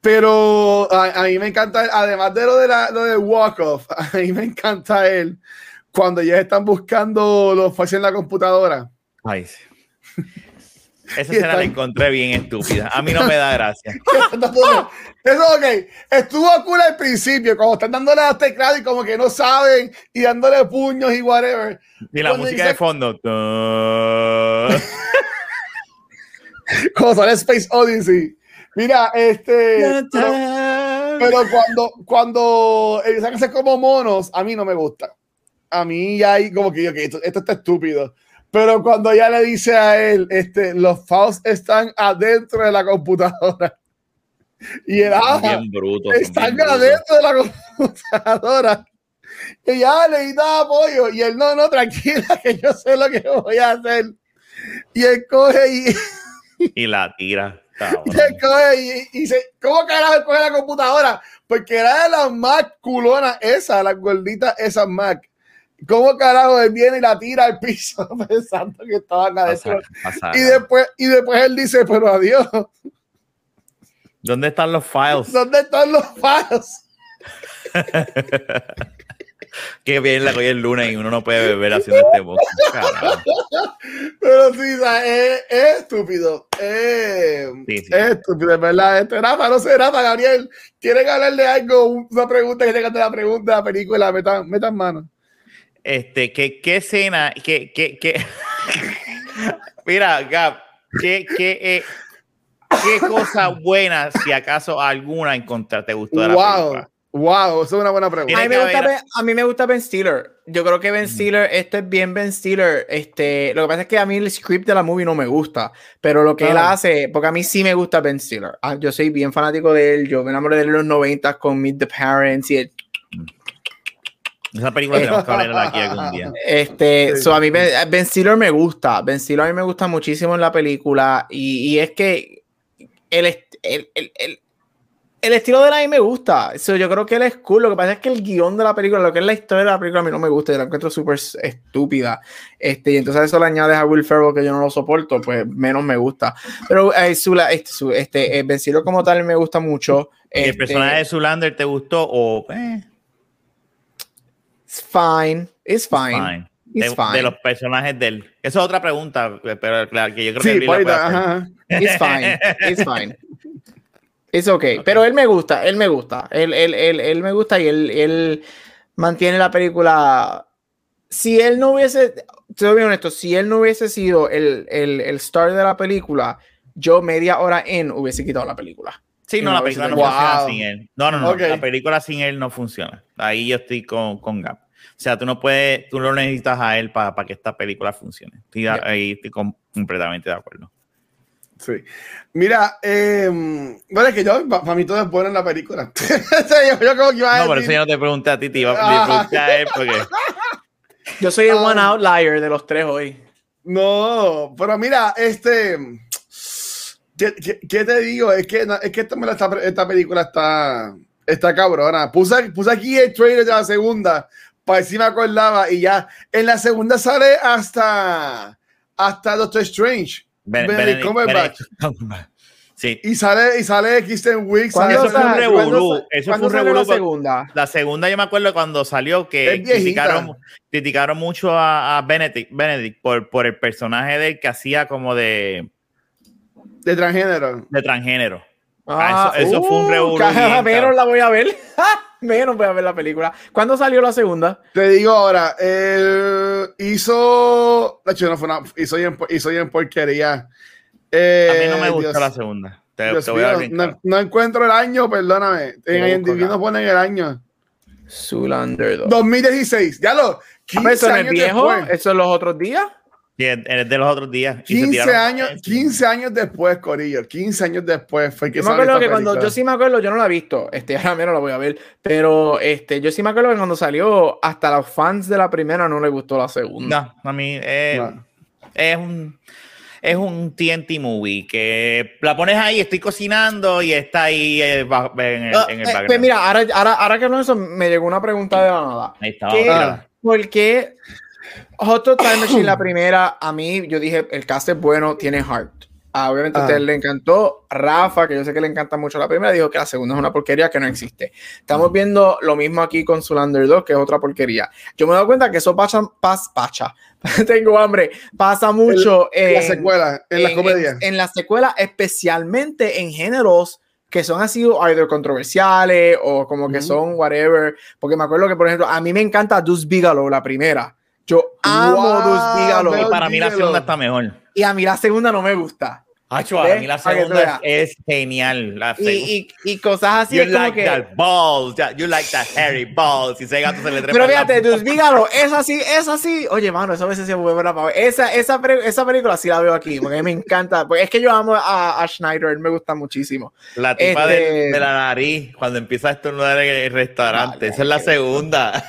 [0.00, 4.16] Pero a, a mí me encanta, además de lo de la, lo del walk-off, a
[4.16, 5.38] mí me encanta él
[5.92, 8.90] cuando ya están buscando los falsos en la computadora.
[9.22, 9.58] Ay, sí.
[11.16, 12.88] Esa escena la encontré bien estúpida.
[12.92, 13.92] A mí no me da gracia.
[15.24, 15.64] Eso, ok.
[16.10, 20.22] Estuvo cool al principio, como están dándole a teclado y como que no saben y
[20.22, 21.78] dándole puños y whatever.
[22.12, 23.20] Y la Cuando música dice- de fondo.
[26.96, 28.36] Como sale Space Odyssey.
[28.76, 30.04] Mira, este.
[30.10, 30.32] pero-
[31.18, 35.14] Pero cuando, cuando empiezan a ser como monos, a mí no me gusta.
[35.70, 38.14] A mí ya hay como que, okay, esto, esto está estúpido.
[38.52, 43.78] Pero cuando ella le dice a él, este, los Faust están adentro de la computadora.
[44.86, 46.12] Y él, ah, Bien bruto.
[46.12, 48.84] están adentro de la computadora.
[49.66, 51.08] Y ya le necesitaba apoyo.
[51.08, 54.12] Y él, no, no, tranquila, que yo sé lo que voy a hacer.
[54.92, 55.96] Y él coge y,
[56.74, 57.58] Y la tira.
[58.04, 61.22] y él coge y, y dice, ¿cómo carajo coge la computadora?
[61.46, 65.28] Porque era de las Mac culonas esas, las gorditas esas Mac.
[65.88, 69.80] ¿Cómo carajo él viene y la tira al piso pensando que estaban adentro?
[70.02, 70.38] Pasa- pasa.
[70.38, 72.46] Y después, y después él dice, pero adiós,
[74.24, 75.32] ¿Dónde están los files?
[75.32, 76.66] ¿dónde están los palos?
[79.84, 82.42] Qué bien la cogió el lunes y uno no puede beber haciendo este box.
[84.20, 84.60] Pero sí,
[85.04, 86.46] es, es estúpido.
[86.58, 87.88] Es, Sí, sí.
[87.92, 89.00] es estúpido, es verdad.
[89.00, 90.48] Este, Rafa, no sé, Rafa, Gabriel,
[90.80, 91.84] ¿quieren hablar de algo?
[92.10, 95.08] Una pregunta que tengan de la pregunta de la película, metan, metan mano.
[95.84, 97.32] Este, ¿qué, qué escena?
[97.42, 98.20] ¿Qué, qué, qué?
[99.86, 100.58] Mira, Gab,
[101.00, 101.82] ¿qué, qué, eh,
[102.82, 106.88] qué cosa buena, si acaso alguna, encontraste te gustó de la Wow, película?
[107.14, 108.36] wow, esa es una buena A pregunta.
[108.36, 110.30] mí, Tiene me gusta ben, a mí me gusta Ben Stiller.
[110.46, 112.86] Yo creo que Ben Stiller, esto es bien Ben Stiller.
[112.88, 115.26] Este, lo que pasa es que a mí el script de la movie no me
[115.26, 116.72] gusta, pero lo que él Ah.
[116.72, 118.52] hace, porque a mí sí me gusta Ben Stiller.
[118.62, 120.08] Ah, Yo soy bien fanático de él.
[120.08, 122.70] Yo me enamoré de él en los 90 con Meet the Parents y el-
[124.54, 126.32] Esa película tenemos que hablarla aquí algún día.
[126.46, 127.22] Este, Sí.
[127.22, 129.00] so a mí Ben, Ben Stiller me gusta.
[129.02, 131.26] Ben Stiller a mí me gusta muchísimo en la película.
[131.30, 132.44] Y, y es que
[133.10, 134.38] el, el, el, el-
[135.24, 136.52] el estilo de él a mí me gusta.
[136.58, 137.62] So, yo creo que él es cool.
[137.62, 139.64] Lo que pasa es que el guion de la película, lo que es la historia
[139.64, 140.50] de la película, a mí no me gusta.
[140.50, 142.20] Yo la encuentro súper estúpida.
[142.58, 145.20] Este, y entonces a eso le añades a Will Ferrell que yo no lo soporto,
[145.20, 146.34] pues menos me gusta.
[146.66, 150.10] Pero eh, Zula- este, su- este, eh, Ben Stiller como tal me gusta mucho.
[150.34, 152.82] ¿Y ¿El Este, personaje de Zulander te gustó o eh,
[154.72, 155.48] It's fine.
[155.66, 156.14] It's fine.
[156.14, 156.48] fine?
[156.72, 157.12] It's de, fine.
[157.12, 158.24] de los personajes de él.
[158.42, 161.46] Esa es otra pregunta, pero claro, que yo creo que Sí, por puede ajá.
[161.68, 162.38] It's fine.
[162.70, 163.18] It's fine.
[164.32, 164.80] It's okay.
[164.82, 166.26] Pero él me gusta, él me gusta.
[166.30, 168.44] Él, él, él, él me gusta y él, él
[168.96, 170.46] mantiene la película.
[171.10, 172.14] Si él no hubiese,
[172.56, 176.38] te bien honesto, si él no hubiese sido el, el, el star de la película,
[176.74, 179.02] yo media hora en hubiese quitado la película.
[179.26, 180.90] Sí, no, no la película no funciona sin él.
[180.96, 181.34] No, no, no.
[181.36, 183.02] La película sin él no funciona.
[183.16, 184.58] Ahí yo estoy con, con Gap.
[184.62, 188.38] O sea, tú no puedes, tú no necesitas a él para que esta película funcione.
[188.44, 188.80] Estoy, Yeah.
[188.82, 190.70] ahí estoy com- completamente de acuerdo.
[191.58, 191.72] Sí.
[192.32, 193.28] Mira, eh,
[193.88, 195.92] bueno, es que yo, para mí todo es bueno en la película.
[196.50, 198.38] Yo, yo como que iba a No, por decir- eso yo no te pregunté a
[198.40, 199.92] ti, te iba a él porque
[201.20, 201.90] Yo soy el one Ah.
[201.90, 203.16] outlier de los tres hoy.
[203.64, 205.78] No, pero mira, este.
[207.16, 208.32] ¿Qué, qué- qué te digo?
[208.32, 209.16] Es que, no- es que esta,
[209.62, 210.94] esta película está,
[211.26, 212.10] está cabrona.
[212.10, 214.28] Puse, puse aquí el trailer de la segunda
[214.64, 216.08] para ver si me acordaba y ya.
[216.30, 218.58] En la segunda sale hasta,
[218.96, 220.24] hasta Doctor Strange.
[220.44, 222.28] Ben- Benedict Benedict- Cumberbatch.
[222.74, 224.72] Sí, Y sale, y sale Kristen Wiig.
[224.72, 227.50] ¿Cuándo eso fue un revolú, eso fue un revolú la segunda?
[227.54, 230.36] la segunda yo me acuerdo cuando salió que criticaron,
[230.68, 235.14] criticaron mucho a, a Benedict, Benedict por, por el personaje de él que hacía como
[235.14, 235.70] de,
[236.84, 237.66] De transgénero.
[237.68, 238.42] de transgénero.
[238.86, 240.30] Ah, eso- eso fue un ca-
[240.62, 241.46] bien, Menos la voy a ver.
[242.20, 243.32] Menos voy a ver la película.
[243.52, 244.60] ¿Cuándo salió la segunda?
[244.74, 245.56] Te digo ahora,
[246.78, 248.02] hizo.
[248.06, 250.48] hecho, no fue una- hizo, bien, hizo bien porquería.
[251.10, 252.82] Eh, A mí no me gustó Dios- la segunda.
[252.94, 253.68] Te, voy a dar
[254.02, 255.74] no, encuentro el año, perdóname.
[255.86, 256.02] En
[256.44, 256.46] acá.
[256.46, 257.42] no ponen el año.
[258.08, 259.08] Zulander 2.
[259.08, 260.40] 2016, ya lo.
[260.66, 261.68] 15 ¿Eso no es años viejo?
[261.72, 261.90] después.
[261.98, 262.84] ¿Eso es los otros días?
[263.38, 264.58] Sí, es de los otros días.
[264.68, 267.26] Y se 15 tiraron- años, 15 años después, Corillo.
[267.26, 270.10] 15 años después fue que Yo me salió acuerdo cuando, yo sí me acuerdo, yo
[270.10, 273.22] no la he visto, este, ahora menos la voy a ver, pero este, yo sí
[273.22, 276.46] me acuerdo que cuando salió, hasta los fans de la primera no les gustó la
[276.48, 277.14] segunda.
[277.24, 278.24] No, a mí eh, No.
[278.74, 279.38] es un
[280.02, 284.86] es un TNT movie que la pones ahí, estoy cocinando y está ahí eh, en
[285.44, 288.06] el, Ah, en el eh, pues mira, ahora, ahora, ahora que no eso, me llegó
[288.08, 289.14] una pregunta de la nada.
[289.20, 289.46] ahí está.
[289.48, 290.08] ¿Qué- vamos a tirar.
[290.20, 290.96] ¿Por qué
[291.78, 295.42] Hot Tub Time Machine, la primera, a mí, yo dije, el cast es bueno, tiene
[295.42, 295.70] heart.
[296.14, 296.66] Ah, obviamente a Ah.
[296.66, 297.66] usted le encantó.
[297.70, 300.18] Rafa, que yo sé que le encanta mucho la primera, dijo que la segunda es
[300.18, 301.32] una porquería que no existe.
[301.58, 304.68] Estamos viendo lo mismo aquí con Zulander 2, que es otra porquería.
[304.96, 306.94] Yo me doy cuenta que eso pasa, pas, pacha.
[307.46, 308.10] Tengo hambre.
[308.36, 310.90] Pasa mucho En la en, secuela, en, la en- comedia.
[310.90, 316.82] en- en la secuela, especialmente en géneros que son así, either controversiales o como que
[316.82, 317.74] son whatever.
[317.98, 320.94] Porque me acuerdo que, por ejemplo, a mí me encanta Deuce Bigelow, la primera.
[321.26, 323.06] Yo amo Wow, Deuce Bigelow.
[323.06, 324.32] Y para mí la segunda está mejor.
[324.54, 326.04] Y a mí la segunda no me gusta.
[326.32, 328.78] Hacho, a mí la segunda es genial.
[328.78, 330.36] La y, y, y, cosas así.
[330.36, 330.84] You like que...
[330.84, 333.40] that balls, you like that hairy balls.
[333.40, 336.46] Y ese gato se le trepa Pero fíjate, dígalo, es así, es así.
[336.50, 339.74] Oye, mano, eso a veces se vuelve una esa, esa, esa película sí la veo
[339.74, 340.86] aquí, porque me encanta.
[340.88, 343.52] Porque es que yo amo a, a Schneider, me gusta muchísimo.
[343.76, 344.34] La tipa este...
[344.34, 347.68] de, de, la nariz, cuando empieza a estornudar en el restaurante.
[347.68, 348.84] esa es la segunda.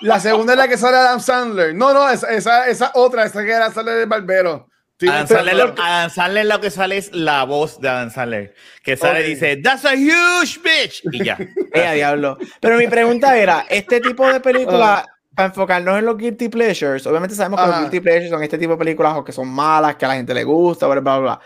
[0.00, 1.74] La segunda es la que sale Adam Sandler.
[1.74, 4.68] No, no, esa, esa, esa otra, esa que era sale del barbero.
[5.06, 8.96] Adam Sandler, lo, Adam Sandler lo que sale es la voz de Adam Sandler, que
[8.96, 11.02] sale y dice, That's a huge bitch.
[11.12, 11.38] Y ya.
[11.72, 12.38] Ella, diablo.
[12.60, 17.36] Pero mi pregunta era, este tipo de película, para enfocarnos en los guilty pleasures, obviamente
[17.36, 20.04] sabemos que los guilty pleasures son este tipo de películas o que son malas, que
[20.04, 21.40] a la gente le gusta, bla, bla, bla.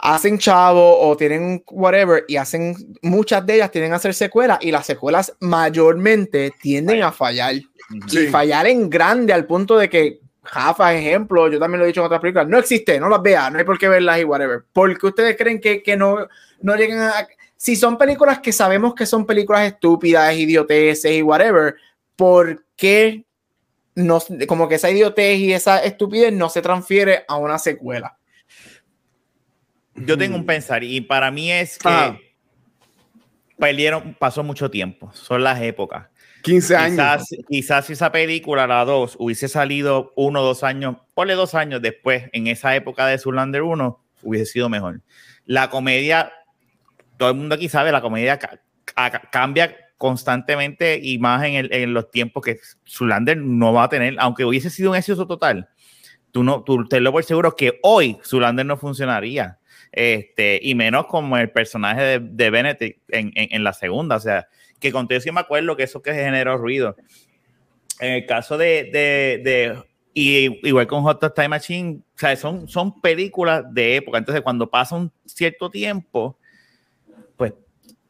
[0.00, 4.70] Hacen chavo o tienen whatever y hacen muchas de ellas tienen a hacer secuelas y
[4.70, 10.94] las secuelas mayormente tienden a fallar y fallar en grande al punto de que Jafa,
[10.94, 13.58] ejemplo, yo también lo he dicho en otras películas, no existe, no las vea, no
[13.58, 14.64] hay por qué verlas y whatever.
[14.72, 16.26] porque ustedes creen que, que no,
[16.60, 17.28] no llegan a...
[17.56, 21.74] Si son películas que sabemos que son películas estúpidas, idioteces y whatever,
[22.16, 23.24] ¿por qué
[23.94, 28.16] no, como que esa idiotez y esa estupidez no se transfiere a una secuela?
[29.94, 32.16] Yo tengo un pensar y para mí es que ah.
[33.58, 36.06] perdieron, pasó mucho tiempo, son las épocas.
[36.42, 37.24] 15 años.
[37.48, 41.82] Quizás, si esa película, la 2, hubiese salido uno o dos años, ponle dos años
[41.82, 45.02] después, en esa época de Zulander 1, hubiese sido mejor.
[45.44, 46.32] La comedia,
[47.16, 48.38] todo el mundo aquí sabe, la comedia
[49.30, 54.70] cambia constantemente y más en, los tiempos que Zulander no va a tener, aunque hubiese
[54.70, 55.68] sido un éxito total.
[56.30, 59.58] Tú, no, tú te lo por seguro que hoy Zulander no funcionaría.
[59.90, 64.16] Este, y menos como el personaje de, de Benedict en, en, la segunda.
[64.16, 64.46] O sea,
[64.78, 66.96] que conté sí me acuerdo que eso que generó ruido.
[68.00, 69.82] En el caso de, de, de
[70.14, 74.18] y igual con Hot Time Machine, o sea, son, son películas de época.
[74.18, 76.36] Entonces, cuando pasa un cierto tiempo,
[77.36, 77.52] pues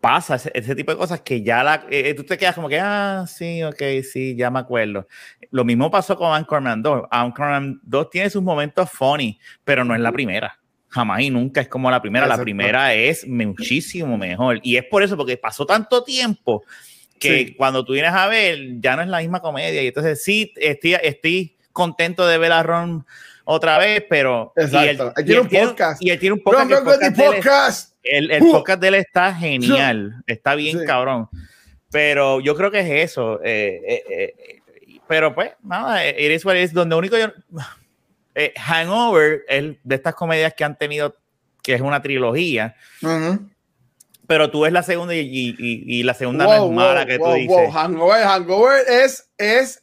[0.01, 3.25] pasa ese, tipo de cosas que ya la, eh, tú te quedas como que, ah,
[3.27, 5.07] sí, ok, sí, ya me acuerdo.
[5.51, 7.09] Lo mismo pasó con Anchorman 2.
[7.11, 11.69] Anchorman 2 tiene sus momentos funny, pero no es la primera jamás y nunca es
[11.69, 12.27] como la primera.
[12.27, 14.61] La primera es muchísimo mejor.
[14.63, 16.65] Y es por eso, porque pasó tanto tiempo
[17.19, 19.83] que cuando tú vienes a ver, ya no es la misma comedia.
[19.83, 23.05] Y entonces sí, estoy, estoy contento de ver a Ron
[23.45, 24.53] otra vez, pero...
[24.57, 25.13] Exacto.
[25.17, 26.03] Y él, tiene un podcast.
[26.03, 26.71] Y él tiene un podcast.
[27.03, 30.23] el, podcast, el, el, podcast de él está genial.
[30.27, 31.29] Está bien cabrón.
[31.91, 33.41] Pero yo creo que es eso.
[33.43, 34.61] Eh, eh, eh,
[35.07, 37.29] pero pues, nada, eres es donde único yo
[38.39, 41.17] eh, Hangover es de estas comedias que han tenido,
[41.61, 42.77] que es una trilogía.
[44.29, 47.73] Pero tú ves la segunda y, y, la segunda no es mala que tú dices.
[47.73, 49.83] Hangover, Hangover es, es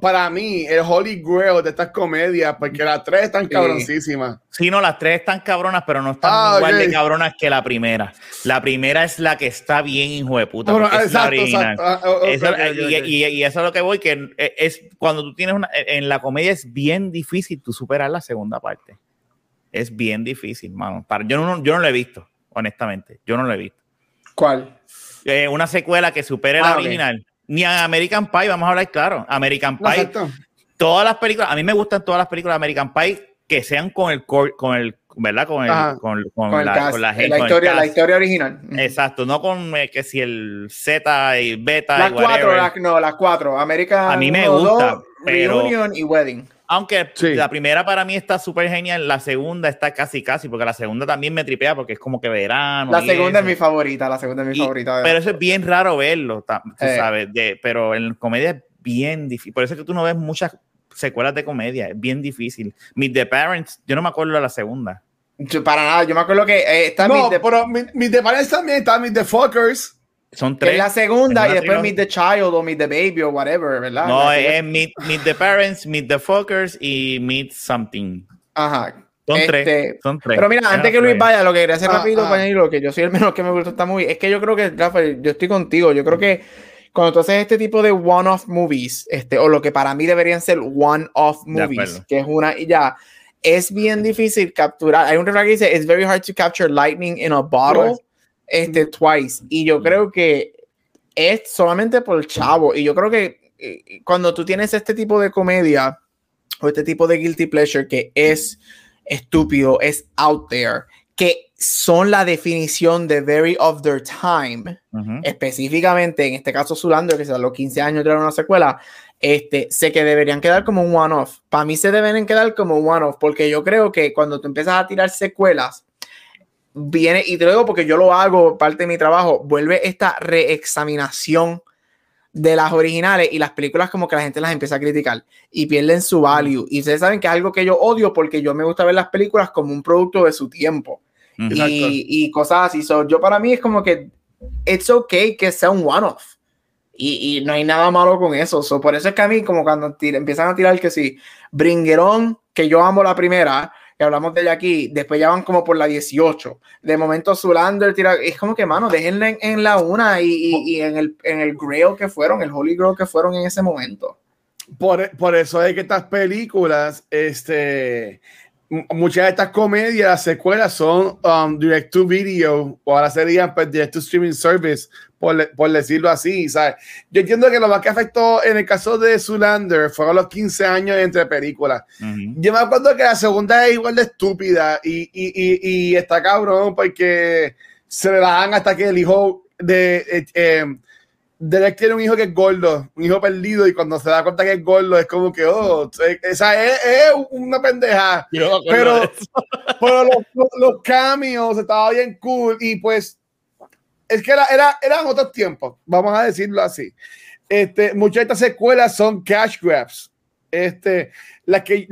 [0.00, 4.38] para mí el holy grail de estas comedias, porque las tres están cabroncísimas.
[4.50, 7.62] Sí, no, las tres están cabronas, pero no están ah, igual de cabronas que la
[7.62, 8.12] primera.
[8.44, 10.72] La primera es la que está bien, hijo de puta.
[11.02, 16.20] exacto, y, eso es lo que voy, que es cuando tú tienes una, en la
[16.20, 18.98] comedia es bien difícil tú superar la segunda parte.
[19.72, 21.04] Es bien difícil, mano.
[21.06, 23.20] Para, yo, no, yo no lo he visto, honestamente.
[23.26, 23.82] Yo no lo he visto.
[24.34, 24.78] ¿Cuál?
[25.24, 28.90] Eh, una secuela que supere la ah, original ni a American Pie, vamos a hablar
[28.90, 29.26] claro.
[29.28, 30.10] American Pie.
[30.76, 33.90] Todas las películas, a mí me gustan todas las películas de American Pie que sean
[33.90, 35.46] con el con el ¿verdad?
[35.46, 35.98] Con, el, con,
[36.34, 38.60] con, la, con, la, la, historia, la historia original.
[38.76, 41.98] Exacto, no con eh, que si el Z y Beta.
[41.98, 43.58] Las cuatro, la, no, las cuatro.
[43.58, 45.60] American A mí me gusta, pero.
[45.60, 46.48] Reunion y Wedding.
[46.74, 50.72] Aunque la primera para mí está súper genial, la segunda está casi casi, porque la
[50.72, 52.90] segunda también me tripea porque es como que verano.
[52.90, 55.00] La segunda es mi favorita, la segunda es mi favorita.
[55.04, 56.96] Pero eso es bien raro verlo, tú eh.
[56.96, 59.52] sabes, de, pero en comedia es bien difícil.
[59.52, 60.58] Por eso es que tú no ves muchas
[60.92, 62.74] secuelas de comedia, es bien difícil.
[62.96, 65.00] Meet the Parents, yo no me acuerdo de la segunda.
[65.64, 68.98] para nada, yo me acuerdo que eh, está no, pero Meet the Parents también está
[68.98, 70.00] Meet the Fuckers.
[70.34, 70.72] Son tres.
[70.72, 74.06] Es la segunda y después Meet the Child o Meet the Baby o whatever, ¿verdad?
[74.06, 78.26] No, es meet, meet, the Parents, Meet the Fuckers y Meet Something.
[78.54, 78.94] Ajá.
[79.26, 80.36] Son, tres, este, son tres.
[80.36, 82.46] Pero mira, antes que Luis vaya, lo que quería hacer ah, rápido, ah.
[82.48, 84.54] lo que yo soy el menos que me gusta esta movie, es que yo creo
[84.54, 86.42] que, Rafael, yo estoy contigo, yo creo que
[86.92, 90.40] cuando tú haces este tipo de one-off movies, este, o lo que para mí deberían
[90.40, 92.96] ser one-off movies, que es una y ya,
[93.42, 95.06] es bien difícil capturar.
[95.06, 97.98] Hay un refrán que dice, it's very hard to capture lightning in a bottle
[98.46, 99.44] este, Twice.
[99.48, 100.52] Y yo creo que
[101.14, 102.74] es solamente por el chavo.
[102.74, 105.98] Y yo creo que eh, cuando tú tienes este tipo de comedia
[106.60, 108.58] o este tipo de guilty pleasure que es
[109.04, 110.84] estúpido, es out there,
[111.14, 114.78] que son la definición de very of their time,
[115.22, 118.80] específicamente en este caso Zulander, que se los 15 años de una secuela,
[119.20, 121.38] este, sé que deberían quedar como un one-off.
[121.48, 124.74] Para mí se deben quedar como un one-off, porque yo creo que cuando tú empiezas
[124.74, 125.83] a tirar secuelas,
[126.74, 130.16] viene, y te lo digo porque yo lo hago, parte de mi trabajo, vuelve esta
[130.20, 131.62] reexaminación
[132.32, 135.66] de las originales y las películas como que la gente las empieza a criticar y
[135.66, 136.66] pierden su value.
[136.68, 139.08] Y ustedes saben que es algo que yo odio porque yo me gusta ver las
[139.08, 141.00] películas como un producto de su tiempo
[141.38, 142.82] y, y, cosas así.
[142.82, 144.10] So, yo para mí es como que
[144.66, 146.34] it's okay que sea un one-off.
[146.96, 148.62] Y, y, no hay nada malo con eso.
[148.62, 151.16] So, por eso es que a mí, como cuando empiezan a tirar que sí,
[151.52, 153.72] Bringuerón, que yo amo la primera,
[154.04, 156.60] hablamos de ella aquí, después ya van como por la 18.
[156.82, 160.96] De momento Zulander tira, es como que, mano, déjenle en, la una y, y, en,
[160.96, 164.18] el, en el Grail que fueron, el Holy Grail que fueron en ese momento.
[164.78, 168.20] Por, por eso es que estas películas, este,
[168.68, 173.92] muchas de estas comedias, secuelas son um, direct to video o ahora serían pues, direct
[173.92, 174.88] to streaming service,
[175.18, 176.48] por, por, decirlo así.
[176.48, 176.76] ¿sabes?
[177.10, 180.66] Yo entiendo que lo más que afectó en el caso de Zulander fueron los 15
[180.66, 181.82] años entre películas.
[181.98, 186.22] Yo me acuerdo que la segunda es igual de estúpida y, y, y, y está
[186.22, 187.54] cabrón porque
[187.86, 190.04] se le dan hasta que el hijo de.
[190.10, 190.64] Eh, eh,
[191.46, 194.44] Derek tiene un hijo que es gordo, un hijo perdido, y cuando se da cuenta
[194.44, 195.90] que es gordo, es como que, oh,
[196.22, 198.26] esa es, es una pendeja.
[198.30, 198.60] Pero,
[199.78, 203.18] pero los, los, los, cambios estaba bien cool, y pues,
[204.08, 206.94] es que era, era, eran otros tiempos, vamos a decirlo así.
[207.46, 210.10] Este, muchas de estas secuelas son cash grabs.
[210.50, 211.10] Este,
[211.44, 211.86] las, que,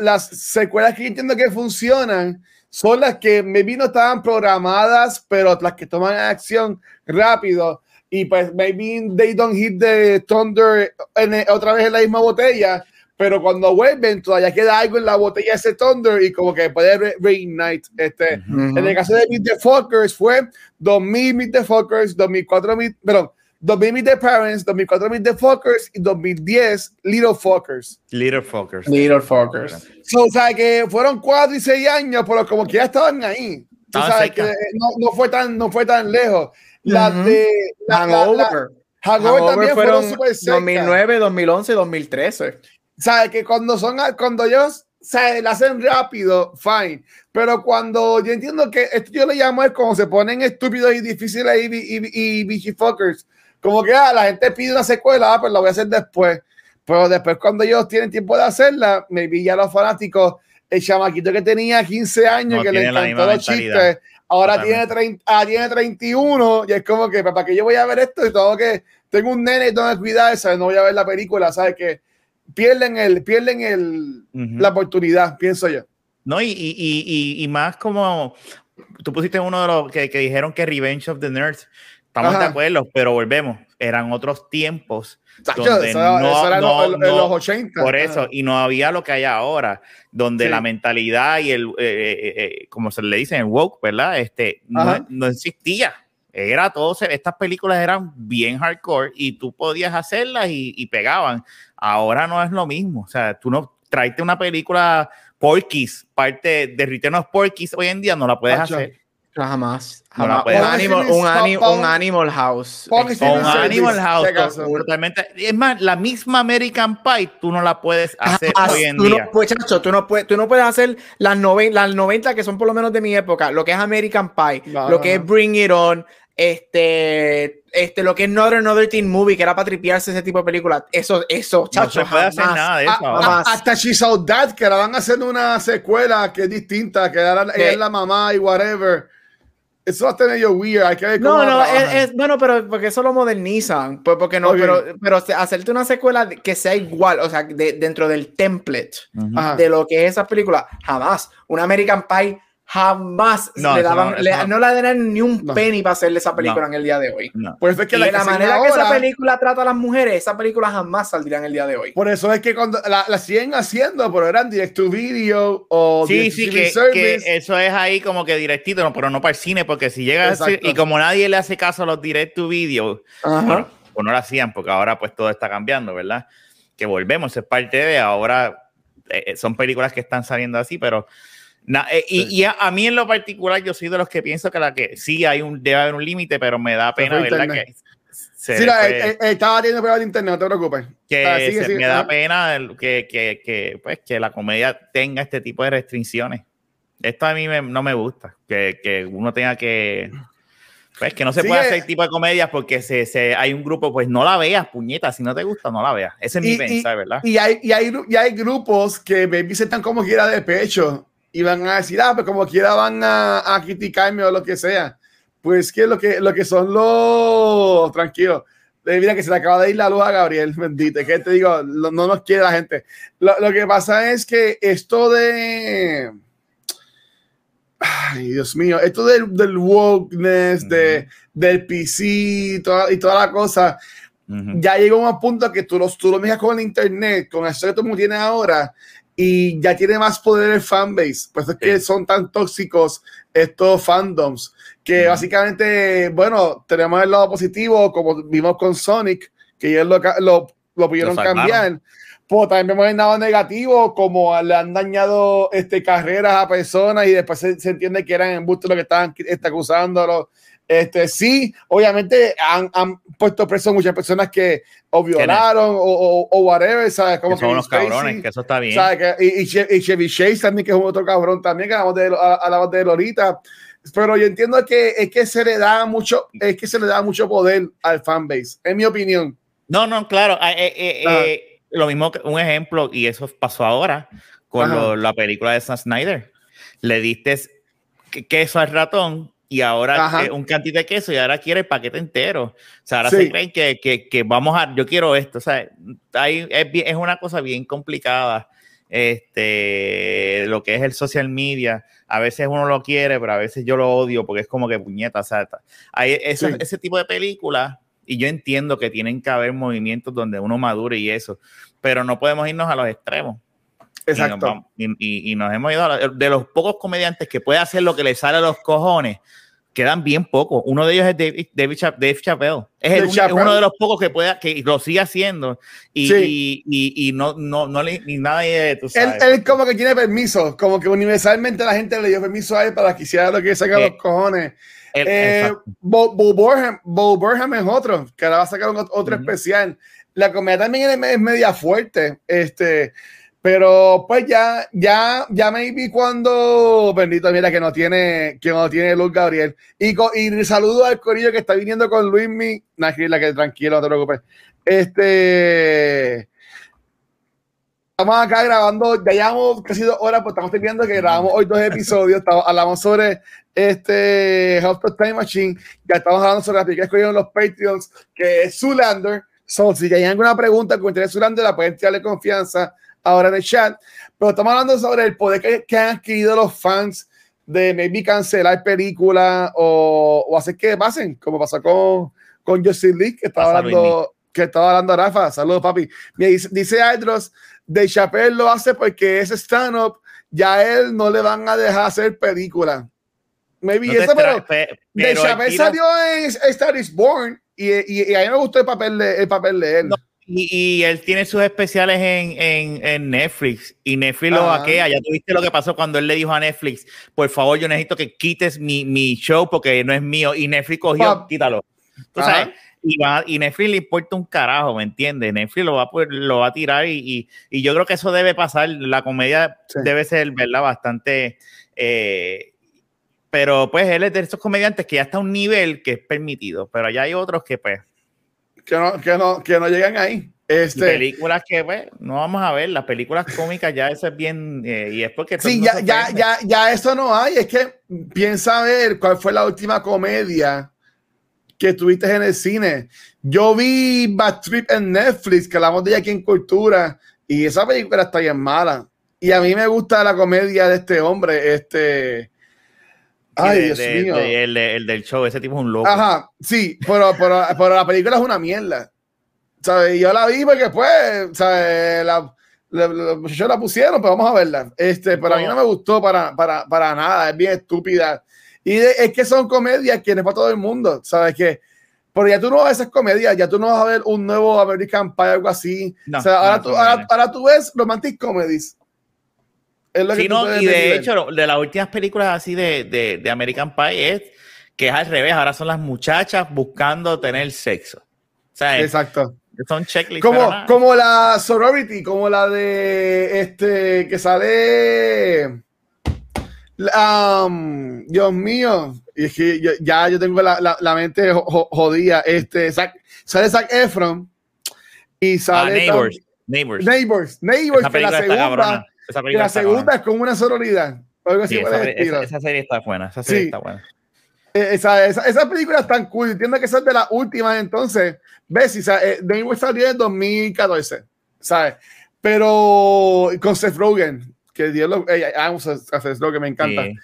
[0.00, 5.72] las secuelas que entiendo que funcionan son las que maybe no estaban programadas, pero las
[5.72, 7.80] que toman acción rápido
[8.10, 12.84] y pues maybe they don't hit the thunder en, otra vez en la misma botella,
[13.16, 17.16] pero cuando vuelven todavía queda algo en la botella ese thunder y como que puede
[17.20, 17.88] reignite.
[17.96, 20.48] Este, En el caso de Meet the Fuckers fue
[20.78, 23.30] 2000 Meet the Fuckers, 2004 Meet, perdón,
[23.60, 28.00] 2000 Meet the Parents, 2004 Meet the Fuckers y 2010 Little Fuckers.
[28.10, 28.88] Little Fuckers.
[28.88, 29.88] Little Fuckers.
[30.04, 33.66] So, o sea que fueron 4 y 6 años, pero como que ya estaban ahí.
[33.90, 36.50] Tú sabes que no, no, fue tan, no fue tan lejos.
[36.84, 37.46] La de
[37.88, 38.70] Hangover.
[39.02, 42.58] Hangover, también fueron, super 2009, 2011, 2013.
[42.98, 43.30] ¿Sabes?
[43.30, 47.02] Que cuando son, cuando ellos se la hacen rápido, fine.
[47.30, 51.00] Pero cuando yo entiendo que esto yo le llamo es como se ponen estúpidos y
[51.00, 53.26] difíciles y, y, y, fuckers.
[53.60, 56.40] Como que ah, la gente pide una secuela, ah, pues la voy a hacer después.
[56.84, 60.36] Pero después, cuando ellos tienen tiempo de hacerla, maybe ya los fanáticos,
[60.70, 63.98] el chamaquito que tenía 15 años, que le encantó los chistes,
[64.28, 67.86] Ahora tiene, 30, ah, tiene 31 y es como que, ¿para qué yo voy a
[67.86, 68.26] ver esto?
[68.26, 70.58] Y todo que tengo un nene y tengo que cuidar, ¿sabes?
[70.58, 71.74] No voy a ver la película, ¿sabes?
[71.74, 72.02] Que
[72.54, 75.80] pierden, el, pierden el, la oportunidad, pienso yo.
[76.24, 78.34] No, y, y, y, y, más como
[79.02, 81.66] tú pusiste uno de los que, que dijeron que Revenge of the Nerds.
[82.18, 83.58] Estamos de acuerdo, pero volvemos.
[83.78, 85.20] Eran otros tiempos
[85.56, 87.80] donde no, los 80.
[87.80, 91.72] Por eso, y no había lo que hay ahora, donde la mentalidad y el, eh,
[91.78, 94.18] eh, eh, como se le dice, el woke, ¿verdad?
[94.18, 95.94] Este, no, no, existía.
[96.32, 101.44] Era todo, estas películas eran bien hardcore y tú podías hacerlas y, y, pegaban.
[101.76, 103.02] Ahora no es lo mismo.
[103.02, 105.08] O sea, tú no traiste una película
[105.38, 109.07] Porky's, parte de Return of Porky's hoy en día, no la puedes hacer
[109.46, 110.04] Jamás.
[110.10, 110.44] jamás.
[110.46, 112.88] un, animal, un, animal, House.
[112.90, 113.08] Un
[113.46, 114.56] Animal House.
[114.56, 115.28] Totalmente.
[115.36, 119.24] Es más, la misma American Pie tú no la puedes hacer hoy en día.
[119.24, 122.58] No, pues, chacho, tú, no puedes, tú no puedes hacer las, las 90 que son
[122.58, 123.52] por lo menos de mi época.
[123.52, 126.04] Lo que es American Pie, lo que es Bring It On,
[126.36, 130.38] este, este, lo que es Northern Other Teen Movie, que era para tripearse ese tipo
[130.38, 130.84] de películas.
[130.92, 132.00] Eso, eso, chacho.
[132.00, 133.16] No se puede hacer nada de eso.
[133.16, 137.18] hasta She's Out That, que la van a hacer una secuela que es distinta, que
[137.18, 139.08] era, es la mamá y whatever
[139.88, 140.84] eso va a tener yo weird.
[140.84, 144.02] Hay que ver cómo no, no, es, bueno, pero porque eso lo modernizan.
[144.02, 148.08] Pues porque no, pero, pero hacerte una secuela que sea igual, o sea, de, dentro
[148.08, 148.98] del template
[149.56, 151.30] de lo que es esa película, jamás.
[151.46, 155.82] Un American Pie jamás no, le daban, no, le, no, le darían ni un penny
[155.82, 157.32] para hacerle esa película en el día de hoy.
[157.58, 159.74] Por eso es que y la, de la manera que esa película trata a las
[159.74, 161.92] mujeres, esa película jamás saldría en el día de hoy.
[161.92, 166.04] Por eso es que cuando la, la siguen haciendo, pero eran direct to video o
[166.06, 169.36] sí, sí, que, que, eso es ahí como que directito, no, pero no para el
[169.36, 172.36] cine, porque si llega a ser, y como nadie le hace caso a los direct
[172.36, 176.26] to video, bueno, pues no lo hacían, porque ahora pues todo está cambiando, ¿verdad?
[176.76, 178.68] Que volvemos, es parte de ahora,
[179.08, 181.06] eh, son películas que están saliendo así, pero
[181.90, 184.72] eh, y, a, mí en lo particular, yo soy de los que pienso que la
[184.72, 187.46] que sí hay un, debe haber un límite, pero me da pena, ¿verdad?
[187.48, 187.74] Que
[188.36, 190.86] sí, la, estaba teniendo pruebas de internet, no te preocupes.
[191.08, 195.70] Que me da pena que, que, que, pues, que la comedia tenga este tipo de
[195.70, 196.42] restricciones.
[197.02, 200.10] Esto a mí no me gusta, que, que uno tenga que
[200.98, 201.66] Pues que no se Sí, puede eh.
[201.66, 205.12] hacer tipo de comedias porque se, se- hay un grupo, pues no la veas, puñeta.
[205.12, 206.14] Si no te gusta, no la veas.
[206.18, 207.20] Ese es mi Y- y- pensar, ¿verdad?
[207.22, 211.06] Y hay, y hay, y hay grupos que maybe se están como quiera de pecho
[211.32, 214.56] y van a decir, ah, pues como quiera van a, a criticarme o lo que
[214.56, 214.98] sea.
[215.40, 217.92] Pues que lo que, lo que son los...
[217.92, 218.44] Tranquilo.
[218.86, 221.04] Eh, Mira que se le acaba de ir la luz a Gabriel, bendito.
[221.04, 222.84] Que te digo, lo- no nos quiere la gente.
[223.20, 226.12] Lo, lo que pasa es que esto de...
[227.80, 233.30] Ay, Dios mío, esto del, del wokeness, de, del PC y toda, y toda la
[233.30, 233.78] cosa,
[234.28, 234.54] Ujú.
[234.60, 237.46] ya llegó a un punto que tú, los, tú lo miras con el internet, con
[237.46, 238.74] esto que todo el mundo tiene ahora,
[239.20, 241.28] y ya tiene más poder el fanbase.
[241.32, 241.84] Por eso es que Sí.
[241.86, 243.02] son tan tóxicos
[243.34, 244.54] estos fandoms,
[244.84, 250.46] que básicamente, bueno, tenemos el lado positivo, como vimos con Sonic, que ellos lo, lo,
[250.76, 251.80] lo pudieron Lo cambiar.
[252.28, 257.12] Pues también vemos el lado negativo, como le han dañado este, carreras a personas y
[257.12, 260.30] después se, se entiende que eran embustes lo que estaban este, acusándolo.
[260.68, 266.28] Este, sí, obviamente han, han puesto preso a muchas personas que o violaron o, o,
[266.30, 267.20] o whatever, ¿sabes?
[267.20, 268.74] Como Que son unos Spacey, cabrones, que eso está bien.
[268.74, 268.98] ¿sabes?
[268.98, 271.94] Que- y, y, Che- y Chevy Chase también, que es otro cabrón también, que hablamos
[271.94, 273.40] de, a, hablamos de él ahorita.
[273.94, 277.00] Pero yo entiendo que es que se le da mucho, es que se le da
[277.00, 279.38] mucho poder al fanbase, en mi opinión.
[279.68, 280.34] No, no, claro.
[280.42, 284.08] eh, eh, eh, eh, lo mismo que un ejemplo, y eso pasó ahora
[284.48, 286.30] con lo- la película de Zack Snyder.
[286.82, 287.40] Le diste
[288.10, 291.66] que- queso al ratón y ahora eh, un cantito de queso y ahora quiere el
[291.66, 292.42] paquete entero.
[292.44, 293.16] O sea, ahora Sí.
[293.16, 295.38] se creen que, que, que vamos a, yo quiero esto.
[295.38, 295.68] O sea,
[296.12, 298.48] hay- es, es una cosa bien complicada.
[298.90, 303.64] Este, lo que es el social media, a veces uno lo quiere, pero a veces
[303.64, 305.48] yo lo odio porque es como que puñeta, o sea,
[305.92, 306.46] hay Sí.
[306.58, 307.76] ese tipo de películas
[308.06, 311.38] y yo entiendo que tienen que haber movimientos donde uno madure y eso,
[311.80, 313.36] pero no podemos irnos a los extremos.
[314.08, 314.64] Y nos, Exacto.
[314.76, 318.02] y, y- nos hemos ido a de los pocos comediantes que puede hacer lo que
[318.04, 319.18] le sale a los cojones.
[319.74, 320.62] Quedan bien pocos.
[320.66, 322.64] Uno de ellos es David, David Cha- Dave Chappelle.
[322.80, 325.60] Es, el es uno de los pocos que pueda que lo sigue haciendo
[325.92, 326.64] y, Sí.
[326.66, 329.22] y, no, no, no le ni nadie, tú Él, sabes.
[329.22, 332.74] él como que tiene permiso, como que universalmente la gente le dio permiso a él
[332.74, 333.82] para que hiciera lo que saca Sí.
[333.82, 334.54] los cojones.
[334.94, 335.62] Él- Eh, exacto.
[335.80, 339.22] Bo, Bo Burnham, Bo Burnham es otro, que ahora va a sacar un- otro Ujú.
[339.22, 339.78] especial.
[340.14, 342.94] La comedia también es, es media fuerte, este,
[343.40, 348.96] pero pues ya, ya, ya vi cuando, bendito, mira que no tiene, que no tiene
[348.96, 349.56] Luz Gabriel.
[349.78, 353.88] Y, y saludo al corillo que está viniendo con Luismi, Nakila, que tranquilo, no te
[353.88, 354.20] preocupes.
[354.64, 356.28] Este,
[358.00, 361.58] Estamos acá grabando, ya llevamos casi dos horas, pues estamos teniendo que grabamos hoy dos
[361.58, 362.20] episodios.
[362.20, 363.22] Estamos, hablamos sobre
[363.52, 368.42] este House Time Machine, ya estamos hablando sobre la película que escogieron los Patreons, que
[368.44, 369.24] es Zoolander.
[369.44, 372.72] So, si hay alguna pregunta con interés Zoolander, la pueden tirarle confianza
[373.04, 373.78] ahora en el chat.
[374.18, 377.08] Pero estamos hablando sobre el poder que, que han adquirido los fans
[377.46, 383.16] de maybe cancelar películas o, o hacer que pasen, como pasó con, con Justin Lee,
[383.16, 385.30] que estaba Pasa, hablando, que estaba hablando Rafa.
[385.30, 385.88] Saludos, papi.
[386.16, 387.32] Mira, dice, dice Aldros,
[387.66, 389.98] de Chappelle lo hace porque es stand-up,
[390.30, 392.86] ya a él no le van a dejar hacer película.
[393.60, 394.44] Maybe No eso, pero de
[394.94, 395.82] pero él Chappelle tira- salió
[396.16, 399.26] en Star is Born y, y- y a mí me gustó el papel de, el
[399.28, 399.88] papel de él.
[399.88, 399.96] No,
[400.30, 400.48] Y,
[400.80, 404.86] y él tiene sus especiales en, en, en Netflix y Netflix lo vaquea.
[404.88, 407.96] Ya tuviste lo que pasó cuando él le dijo a Netflix, por favor, yo necesito
[407.96, 410.34] que quites mi, mi show porque no es mío.
[410.34, 411.28] Y Netflix cogió, Pap.
[411.28, 411.64] quítalo.
[412.12, 412.30] Tú Ajá.
[412.40, 415.32] sabes, y, va, y Netflix le importa un carajo, ¿me entiendes?
[415.32, 418.34] Netflix lo va, lo va a tirar y, y, y yo creo que eso debe
[418.34, 418.68] pasar.
[418.68, 419.80] La comedia Sí.
[419.82, 420.60] debe ser, ¿verdad?
[420.62, 421.38] Bastante...
[421.74, 422.52] eh,
[423.30, 425.98] pero pues él es de esos comediantes que ya está a un nivel que es
[425.98, 427.80] permitido, pero allá hay otros que pues
[428.68, 430.30] Que, no, que, no, que no llegan ahí.
[430.46, 434.62] Este, películas que pues, no vamos a ver, las películas cómicas ya eso es bien,
[434.64, 435.38] eh, y es porque...
[435.38, 437.36] Sí, ya, ya, ya, ya eso no hay.
[437.36, 437.80] Es que
[438.12, 440.70] piensa ver cuál fue la última comedia
[441.58, 442.88] que tuviste en el cine.
[443.22, 447.66] Yo vi Bad Trip en Netflix, que hablamos de ella aquí en Cultura, y esa
[447.66, 448.86] película está bien mala.
[449.18, 452.30] Y a mí me gusta la comedia de este hombre, este...
[453.42, 454.16] Ay, de- Dios de- mío.
[454.16, 455.88] de- el, el del show, ese tipo es un loco.
[455.88, 458.90] Ajá, sí, pero, pero, pero la película es una mierda.
[459.62, 459.98] ¿Sabes?
[460.00, 462.04] Yo la vi porque, pues, ¿sabes?
[462.06, 462.32] La,
[462.70, 464.72] la- los muchachos la pusieron, pero vamos a verla.
[464.76, 468.22] Este, pero a mí no me gustó para, para, para nada, es bien estúpida.
[468.64, 471.34] Y es que son comedias que no es para todo el mundo, ¿sabes?
[471.34, 471.60] Que,
[472.12, 474.26] pero ya tú no vas a esas comedias, ya tú no vas a ver un
[474.26, 475.94] nuevo American Pie o algo así.
[476.06, 478.76] No, o sea, ahora, no, tú, ahora, ahora tú ves romantic comedies.
[479.98, 482.54] Es lo que Sí, tú no, puedes y de hecho, de las últimas películas así
[482.54, 484.22] de, de, de American Pie es
[484.76, 487.98] que es al revés, ahora son las muchachas buscando tener sexo.
[487.98, 488.04] O
[488.52, 489.34] sea, es- Exacto.
[489.66, 490.24] son checklists.
[490.24, 495.62] Como, como la sorority, como la de este que sale.
[496.78, 501.44] um, Dios mío, Y es que yo- ya yo tengo la, la, la mente jo-
[501.44, 502.20] jo- jodida.
[502.20, 504.30] Este, sale Zac Efron
[505.18, 506.16] y Ah, sale Neighbors.
[506.16, 506.84] tam- Neighbors.
[506.84, 507.38] Neighbors.
[507.42, 508.86] Neighbors, que la segunda, cabrona.
[509.08, 511.00] Esa película la segunda es como una sororidad.
[511.24, 513.08] o Algo así Sí, esa, esa- esa serie está buena.
[513.08, 513.46] Esa serie Sí.
[513.46, 513.82] está buena.
[514.54, 516.30] Eh, Esa, esa, esa película es tan cool.
[516.30, 518.16] Entiendo que esa es de las últimas, entonces.
[518.48, 518.76] ¿Ves?
[518.76, 521.04] Y, sa- eh, Neighbors salió en 2014,
[521.40, 521.74] ¿sabes?
[522.20, 525.04] Pero con Seth Rogen, que Dios lo.
[525.08, 526.82] eh, amo a Seth Rogen, me encanta.
[526.84, 526.94] Sí.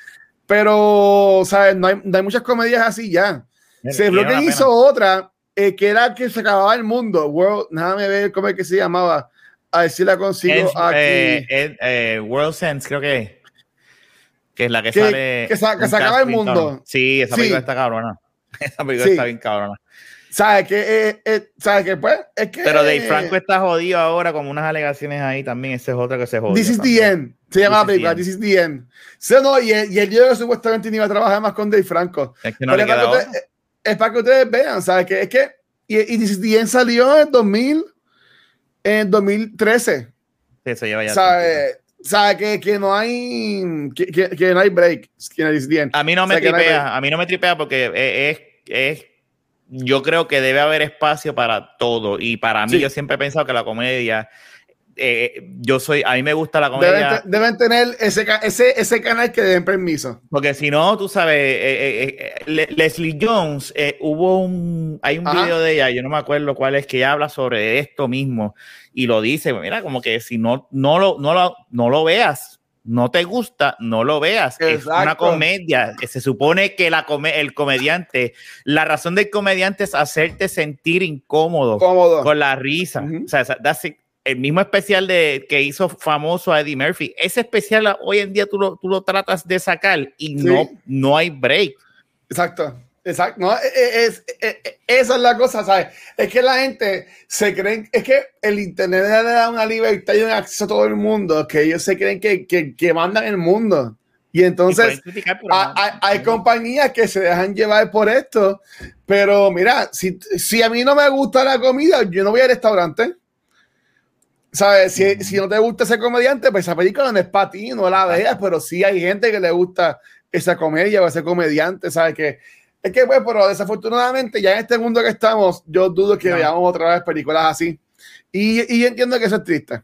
[0.46, 1.76] Pero, ¿sabes?
[1.76, 3.44] No hay, no hay muchas comedias así ya.
[3.82, 7.26] Mira, Seth Rogen hizo otra eh, que era que se acababa el mundo.
[7.28, 9.30] World, déjame ver cómo es que se llamaba.
[9.74, 10.96] A ver si la consigo Es, aquí.
[10.98, 13.42] eh, es, eh, World Sense, creo que.
[14.54, 15.46] Que es la que, Que- sale.
[15.48, 16.54] que sa- que se acaba el mundo.
[16.54, 16.82] cabrón.
[16.84, 17.40] Sí, esa Sí.
[17.40, 18.18] película está cabrona.
[18.60, 19.10] Esa película Sí.
[19.10, 19.74] está bien cabrona.
[20.30, 22.62] ¿Sabes que eh, eh, ¿Sabes que Pues es que.
[22.62, 25.74] Pero Dave Franco está jodido ahora con unas alegaciones ahí también.
[25.74, 26.54] Ese es otro que se jodió.
[26.54, 26.96] This is también.
[26.98, 27.34] the end.
[27.50, 28.10] Se llama la This is the película.
[28.10, 28.18] end.
[28.18, 28.88] This is the end.
[29.18, 31.82] Sí, no, y, él- y él yo supuestamente ni iba a trabajar más con Dave
[31.84, 32.34] Franco.
[32.42, 33.44] Es que no Pero le es, para que ustedes,
[33.84, 35.06] es para que ustedes vean, ¿sabes?
[35.06, 35.50] Que es que.
[35.88, 37.84] Y, y This is the end salió en 2000.
[38.84, 40.00] En 2013.
[40.64, 41.12] Sí, Eso lleva ya.
[41.14, 41.78] ¿Sabes?
[42.02, 42.36] ¿Sabes?
[42.36, 43.62] Que, que no hay.
[43.94, 45.10] Que, que, que no hay break.
[45.92, 47.86] A mí no me O sea, que no tripea, a mí no me tripea porque
[47.94, 49.06] es, es, es-
[49.68, 52.78] yo creo que debe haber espacio para todo y para mí Sí.
[52.80, 54.28] yo siempre he pensado que la comedia,
[54.96, 58.80] eh, yo soy, a mí me gusta la Deben, comedia te- deben tener ese, ese,
[58.80, 60.20] ese canal que den permiso.
[60.30, 65.18] porque si no, tú sabes, eh, eh, eh, Le- Leslie Jones, eh, hubo un, hay
[65.18, 65.42] un Ajá.
[65.44, 68.54] video de ella, yo no me acuerdo cuál es, que ella habla sobre esto mismo
[68.92, 72.60] y lo dice, mira, como que si no, no, lo, no, lo, no lo veas,
[72.86, 74.60] no te gusta, no lo veas.
[74.60, 75.30] Es una Exacto.
[75.30, 75.94] comedia.
[76.06, 78.34] Se supone que la come- el comediante,
[78.64, 82.22] la razón del comediante es hacerte sentir incómodo Cómodo.
[82.22, 83.00] con la risa.
[83.00, 83.24] Ujú.
[83.24, 83.96] O sea, that's it.
[84.24, 88.46] El mismo especial de, que hizo famoso a Eddie Murphy, ese especial hoy en día
[88.46, 90.44] tú lo, tú lo tratas de sacar y Sí.
[90.44, 91.74] no, no hay break.
[92.30, 92.80] Exacto.
[93.06, 93.38] Exacto.
[93.38, 95.88] No, eh, eh, es, eh, esa es la cosa, ¿sabes?
[96.16, 100.22] Es que la gente se creen, es que el Internet le da una libertad y
[100.22, 103.36] un acceso a todo el mundo, que ellos se creen que, que, que mandan el
[103.36, 103.94] mundo.
[104.32, 105.02] Y entonces
[105.50, 108.62] hay- hay compañías que se dejan llevar por esto,
[109.04, 112.48] pero mira, si, si a mí no me gusta la comida, yo no voy al
[112.48, 113.16] restaurante.
[114.54, 114.92] ¿Sabes?
[114.94, 117.90] Si, si no te gusta ese comediante, pues esa película no es para ti, no
[117.90, 120.00] la veas, pero sí hay gente que le gusta
[120.30, 122.14] esa comedia o ese comediante, ¿sabes?
[122.14, 122.38] Que
[122.80, 126.36] es que, pues, pero desafortunadamente, ya en este mundo que estamos, yo dudo que No.
[126.36, 127.78] veamos otra vez películas así.
[128.30, 129.82] Y, y yo entiendo que eso es triste.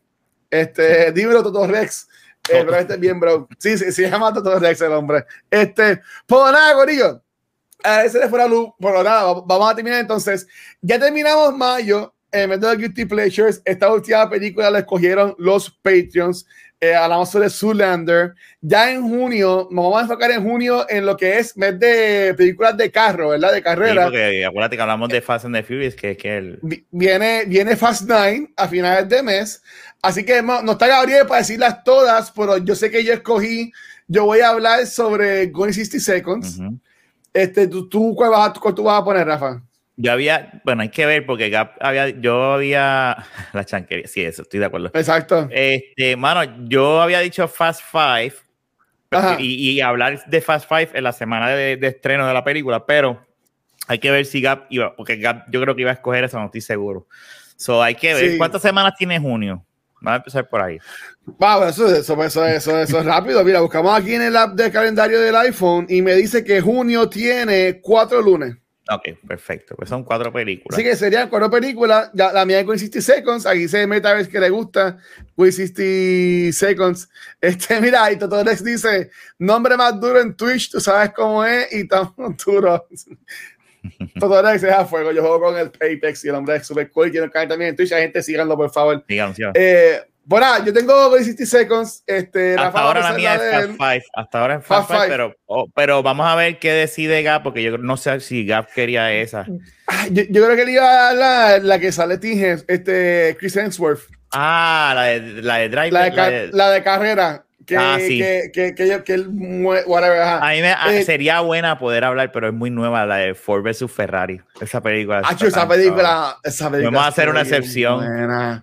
[0.49, 2.09] Este, dímelo, Toto Rex.
[2.49, 3.49] Eh, pero este es bien, bro.
[3.59, 5.25] Sí, sí, se llama Toto Rex el hombre.
[5.51, 7.23] Este, pues nada, Corillo.
[7.83, 8.69] A ese le fue la luz.
[8.79, 10.47] Bueno, nada, va- vamos a terminar entonces.
[10.81, 12.15] Ya terminamos mayo.
[12.33, 16.47] En vez de Guilty Pleasures, esta última película la escogieron los Patreons.
[16.83, 18.35] Eh, hablamos sobre Zoolander.
[18.63, 22.33] Ya en junio, nos vamos a enfocar en junio en lo que es mes de
[22.39, 23.51] películas de carro, ¿verdad?
[23.51, 24.05] De Sí, carrera.
[24.05, 27.77] porque acuérdate que hablamos de Fast and the Furious, que, que el, Vi- viene, viene
[27.77, 29.63] Fast Nine a finales de mes.
[30.01, 33.71] Así que no, no está Gabriel para decirlas todas, pero yo sé que yo escogí.
[34.09, 36.59] Yo voy a hablar sobre Gone 60 Seconds.
[36.61, 36.79] Ujú.
[37.35, 39.63] Este, ¿tú, tú, cuál, vas a, cuál tú vas a poner, Rafa?
[39.97, 43.17] Yo había, bueno, hay que ver porque Gap había, yo había,
[43.53, 44.91] la chanquería, sí, eso, estoy de acuerdo.
[44.95, 45.49] Exacto.
[45.51, 48.33] Este, mano, yo había dicho Fast Five
[49.39, 52.87] y, y hablar de Fast Five en la semana de, de estreno de la película,
[52.87, 53.27] pero
[53.89, 56.39] hay que ver si Gap iba, porque Gap yo creo que iba a escoger eso,
[56.39, 57.07] no estoy seguro.
[57.57, 58.39] So hay que ver Sí.
[58.39, 59.65] cuántas semanas tiene junio.
[60.01, 60.79] Vamos a empezar por ahí.
[61.69, 63.45] Eso, eso, eso, eso, eso es rápido.
[63.45, 67.07] Mira, buscamos aquí en el app de calendario del iPhone y me dice que junio
[67.11, 68.57] tiene cuatro lunes.
[68.93, 69.77] Ok, perfecto.
[69.77, 70.77] Pues son cuatro películas.
[70.77, 72.11] Así que serían cuatro películas.
[72.13, 73.47] Ya, la mía es Queen 60 Seconds.
[73.47, 74.99] Aquí se mete a ver que le gusta.
[75.37, 77.09] Queen 60 Seconds.
[77.41, 81.73] Este, mira, y Toto Rex dice: nombre más duro en Twitch, tú sabes cómo es,
[81.73, 82.13] y tan
[82.45, 82.87] duro.
[84.19, 85.13] Toto Rex es a fuego.
[85.13, 87.11] Yo juego con el Apex y el hombre es super cool.
[87.11, 87.91] Quiero caer también en Twitch.
[87.93, 89.05] La gente síganlo, por favor.
[89.07, 89.39] Díganos.
[89.55, 90.01] Eh,
[90.31, 92.05] bueno, yo tengo Queen 60 Seconds.
[92.07, 93.77] Este, Hasta Rafa ahora la mía es Fast.
[93.79, 94.03] Five.
[94.15, 95.11] Hasta ahora es Fast Five, Five.
[95.11, 98.69] pero, oh, pero vamos a ver qué decide Gap, porque yo no sé si Gap
[98.73, 99.45] quería esa.
[99.89, 103.37] Ah, Yo, yo creo que le iba a dar la, la que sale Tinges, este,
[103.41, 104.03] Chris Hemsworth.
[104.33, 105.91] Ah, la de, la de Drive.
[105.91, 107.45] La de, la de- la de carrera.
[107.67, 108.19] Que, Ah, sí.
[108.19, 109.29] que, que, que, yo- que él
[109.87, 110.21] whatever.
[110.23, 113.63] A mí me, Eh, sería buena poder hablar, pero es muy nueva la de Ford
[113.65, 114.41] vs Ferrari.
[114.61, 115.21] Esa película.
[115.29, 116.91] Está esa película, esa película.
[116.97, 117.97] Vamos a hacer una excepción.
[117.99, 118.63] buena.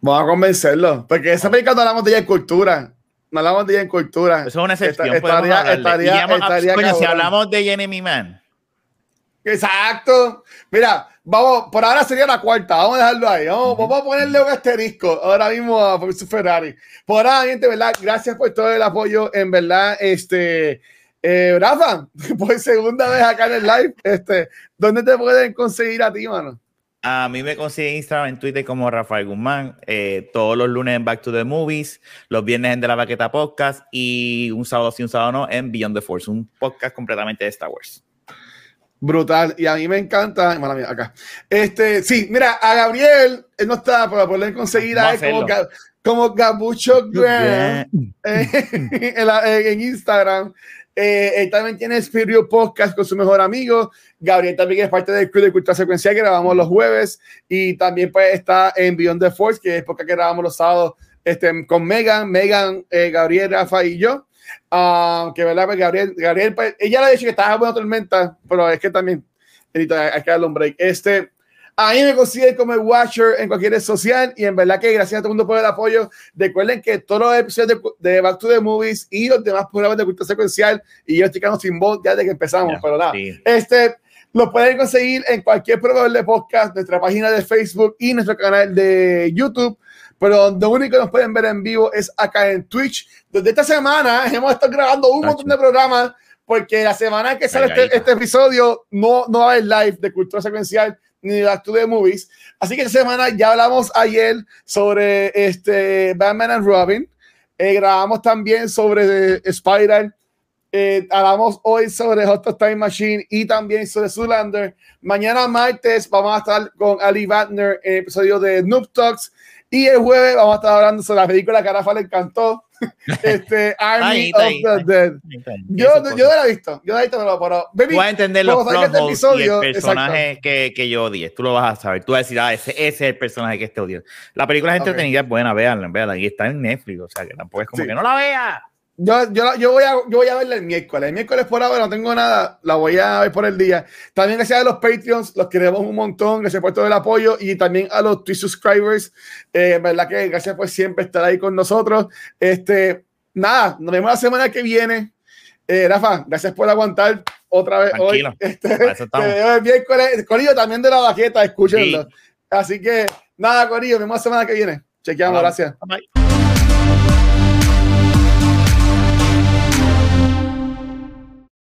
[0.00, 1.06] Vamos a convencerlo.
[1.08, 2.92] Porque esa película no hablamos de ella en cultura.
[3.30, 4.40] No hablamos de ella en cultura.
[4.40, 5.14] Eso es una excepción.
[5.14, 8.42] Esta- estaría- estaría- estaría coño, si hablamos de Enemy Man.
[9.44, 10.44] Exacto.
[10.70, 12.76] Mira, vamos, por ahora sería la cuarta.
[12.76, 13.46] Vamos a dejarlo ahí.
[13.46, 13.82] Vamos, Ujú.
[13.82, 15.98] vamos a ponerle un asterisco ahora mismo a
[16.28, 16.74] Ferrari.
[17.06, 17.92] Por ahora, gente, ¿verdad?
[18.00, 19.32] Gracias por todo el apoyo.
[19.34, 20.80] En verdad, este.
[21.22, 22.06] Eh, Rafa,
[22.38, 24.48] por segunda vez acá en el live, este,
[24.78, 26.58] ¿dónde te pueden conseguir a ti, mano?
[27.02, 31.04] A mí me consigue Instagram, en Twitter como Rafael Guzmán, eh, todos los lunes en
[31.04, 35.02] Back to the Movies, los viernes en De la Baqueta Podcast y un sábado sí,
[35.02, 38.04] un sábado no en Beyond the Force, un podcast completamente de Star Wars.
[39.00, 39.54] Brutal.
[39.56, 40.58] Y a mí me encanta.
[40.58, 41.14] Mala mía, acá.
[41.48, 45.46] Este, sí, mira, a Gabriel, él no está para poder conseguir a él como,
[46.04, 47.86] como Gabucho Graham
[48.24, 48.90] en,
[49.24, 50.52] en, Instagram.
[51.02, 53.90] Eh, él también tiene Spirit Podcast con su mejor amigo.
[54.18, 57.18] Gabriel también es parte del Club de Cultura Secuencial que grabamos los jueves.
[57.48, 60.92] Y también pues, está en Beyond the Force, que es porque grabamos los sábados
[61.24, 64.26] este, con Megan, Megan, eh, Gabriel, Rafa y yo.
[64.70, 68.36] Uh, que verdad, pues Gabriel, Gabriel pues, ella le ha dicho que estaba buena tormenta,
[68.46, 69.24] pero es que también
[69.72, 70.74] hay que darle un break.
[70.76, 71.30] Este,
[71.82, 74.92] a mí me consiguen como el Watcher en cualquier red social y en verdad que
[74.92, 76.10] gracias a todo el mundo por el apoyo.
[76.34, 80.04] Recuerden que todos los episodios de, Back to the Movies y los demás programas de
[80.04, 83.12] cultura secuencial y yo estoy quedando sin voz ya desde que empezamos, pero nada.
[83.46, 83.96] Este,
[84.34, 88.74] lo pueden conseguir en cualquier proveedor de podcast, nuestra página de Facebook y nuestro canal
[88.74, 89.78] de YouTube
[90.18, 93.08] pero lo único que nos pueden ver en vivo es acá en Twitch.
[93.30, 96.12] Desde esta semana hemos estado grabando un montón de programas
[96.44, 100.12] porque la semana que sale este, este, episodio no, no va a haber live de
[100.12, 102.28] cultura secuencial ni de Actu de Movies.
[102.58, 107.08] Así que esta semana ya hablamos ayer sobre este Batman and Robin.
[107.58, 110.14] Eh, grabamos también sobre Spider.
[110.72, 114.76] Eh, hablamos hoy sobre Hot Time Machine y también sobre Zoolander.
[115.00, 119.32] Mañana martes vamos a estar con Ali Batner en el episodio de Noob Talks.
[119.68, 122.64] Y el jueves vamos a estar hablando sobre la película que a Rafa le encantó.
[123.22, 124.32] este, Army
[124.64, 125.12] of the Dead.
[125.68, 128.66] Yo, yo la he visto, yo la he visto, pero, baby, voy a entender los
[128.66, 131.30] este episodio, y el personaje que, que, yo odié.
[131.30, 132.04] Tú lo vas a saber.
[132.04, 134.02] Tú vas a decir, ah, ese, ese es el personaje que este odio.
[134.34, 135.26] La película es entretenida, okay.
[135.26, 136.16] es buena, véanla, véanla.
[136.16, 137.88] Y está en Netflix, o sea, que tampoco es como sí.
[137.88, 138.69] que no la vea.
[139.02, 141.08] Yo, yo, yo, voy a, yo voy a verla el miércoles.
[141.08, 142.60] El miércoles por ahora no tengo nada.
[142.62, 143.86] La voy a ver por el día.
[144.12, 145.34] También gracias a los Patreons.
[145.36, 146.42] Los queremos un montón.
[146.42, 147.38] Gracias por todo el apoyo.
[147.40, 149.10] Y también a los Twitch subscribers.
[149.54, 152.08] Eh, verdad que gracias por siempre estar ahí con nosotros.
[152.38, 155.14] Este, nada, nos vemos la semana que viene.
[155.66, 158.28] Eh, Rafa, gracias por aguantar otra vez Tranquilo.
[158.28, 158.36] hoy.
[158.38, 160.26] Este, te veo el miércoles.
[160.26, 162.02] Corillo también de la baqueta, escúchenlo.
[162.02, 162.08] Sí.
[162.50, 163.06] Así que
[163.38, 164.82] nada, Corillo, nos vemos la semana que viene.
[165.02, 165.74] Chequeamos, gracias.
[165.86, 166.19] Bye.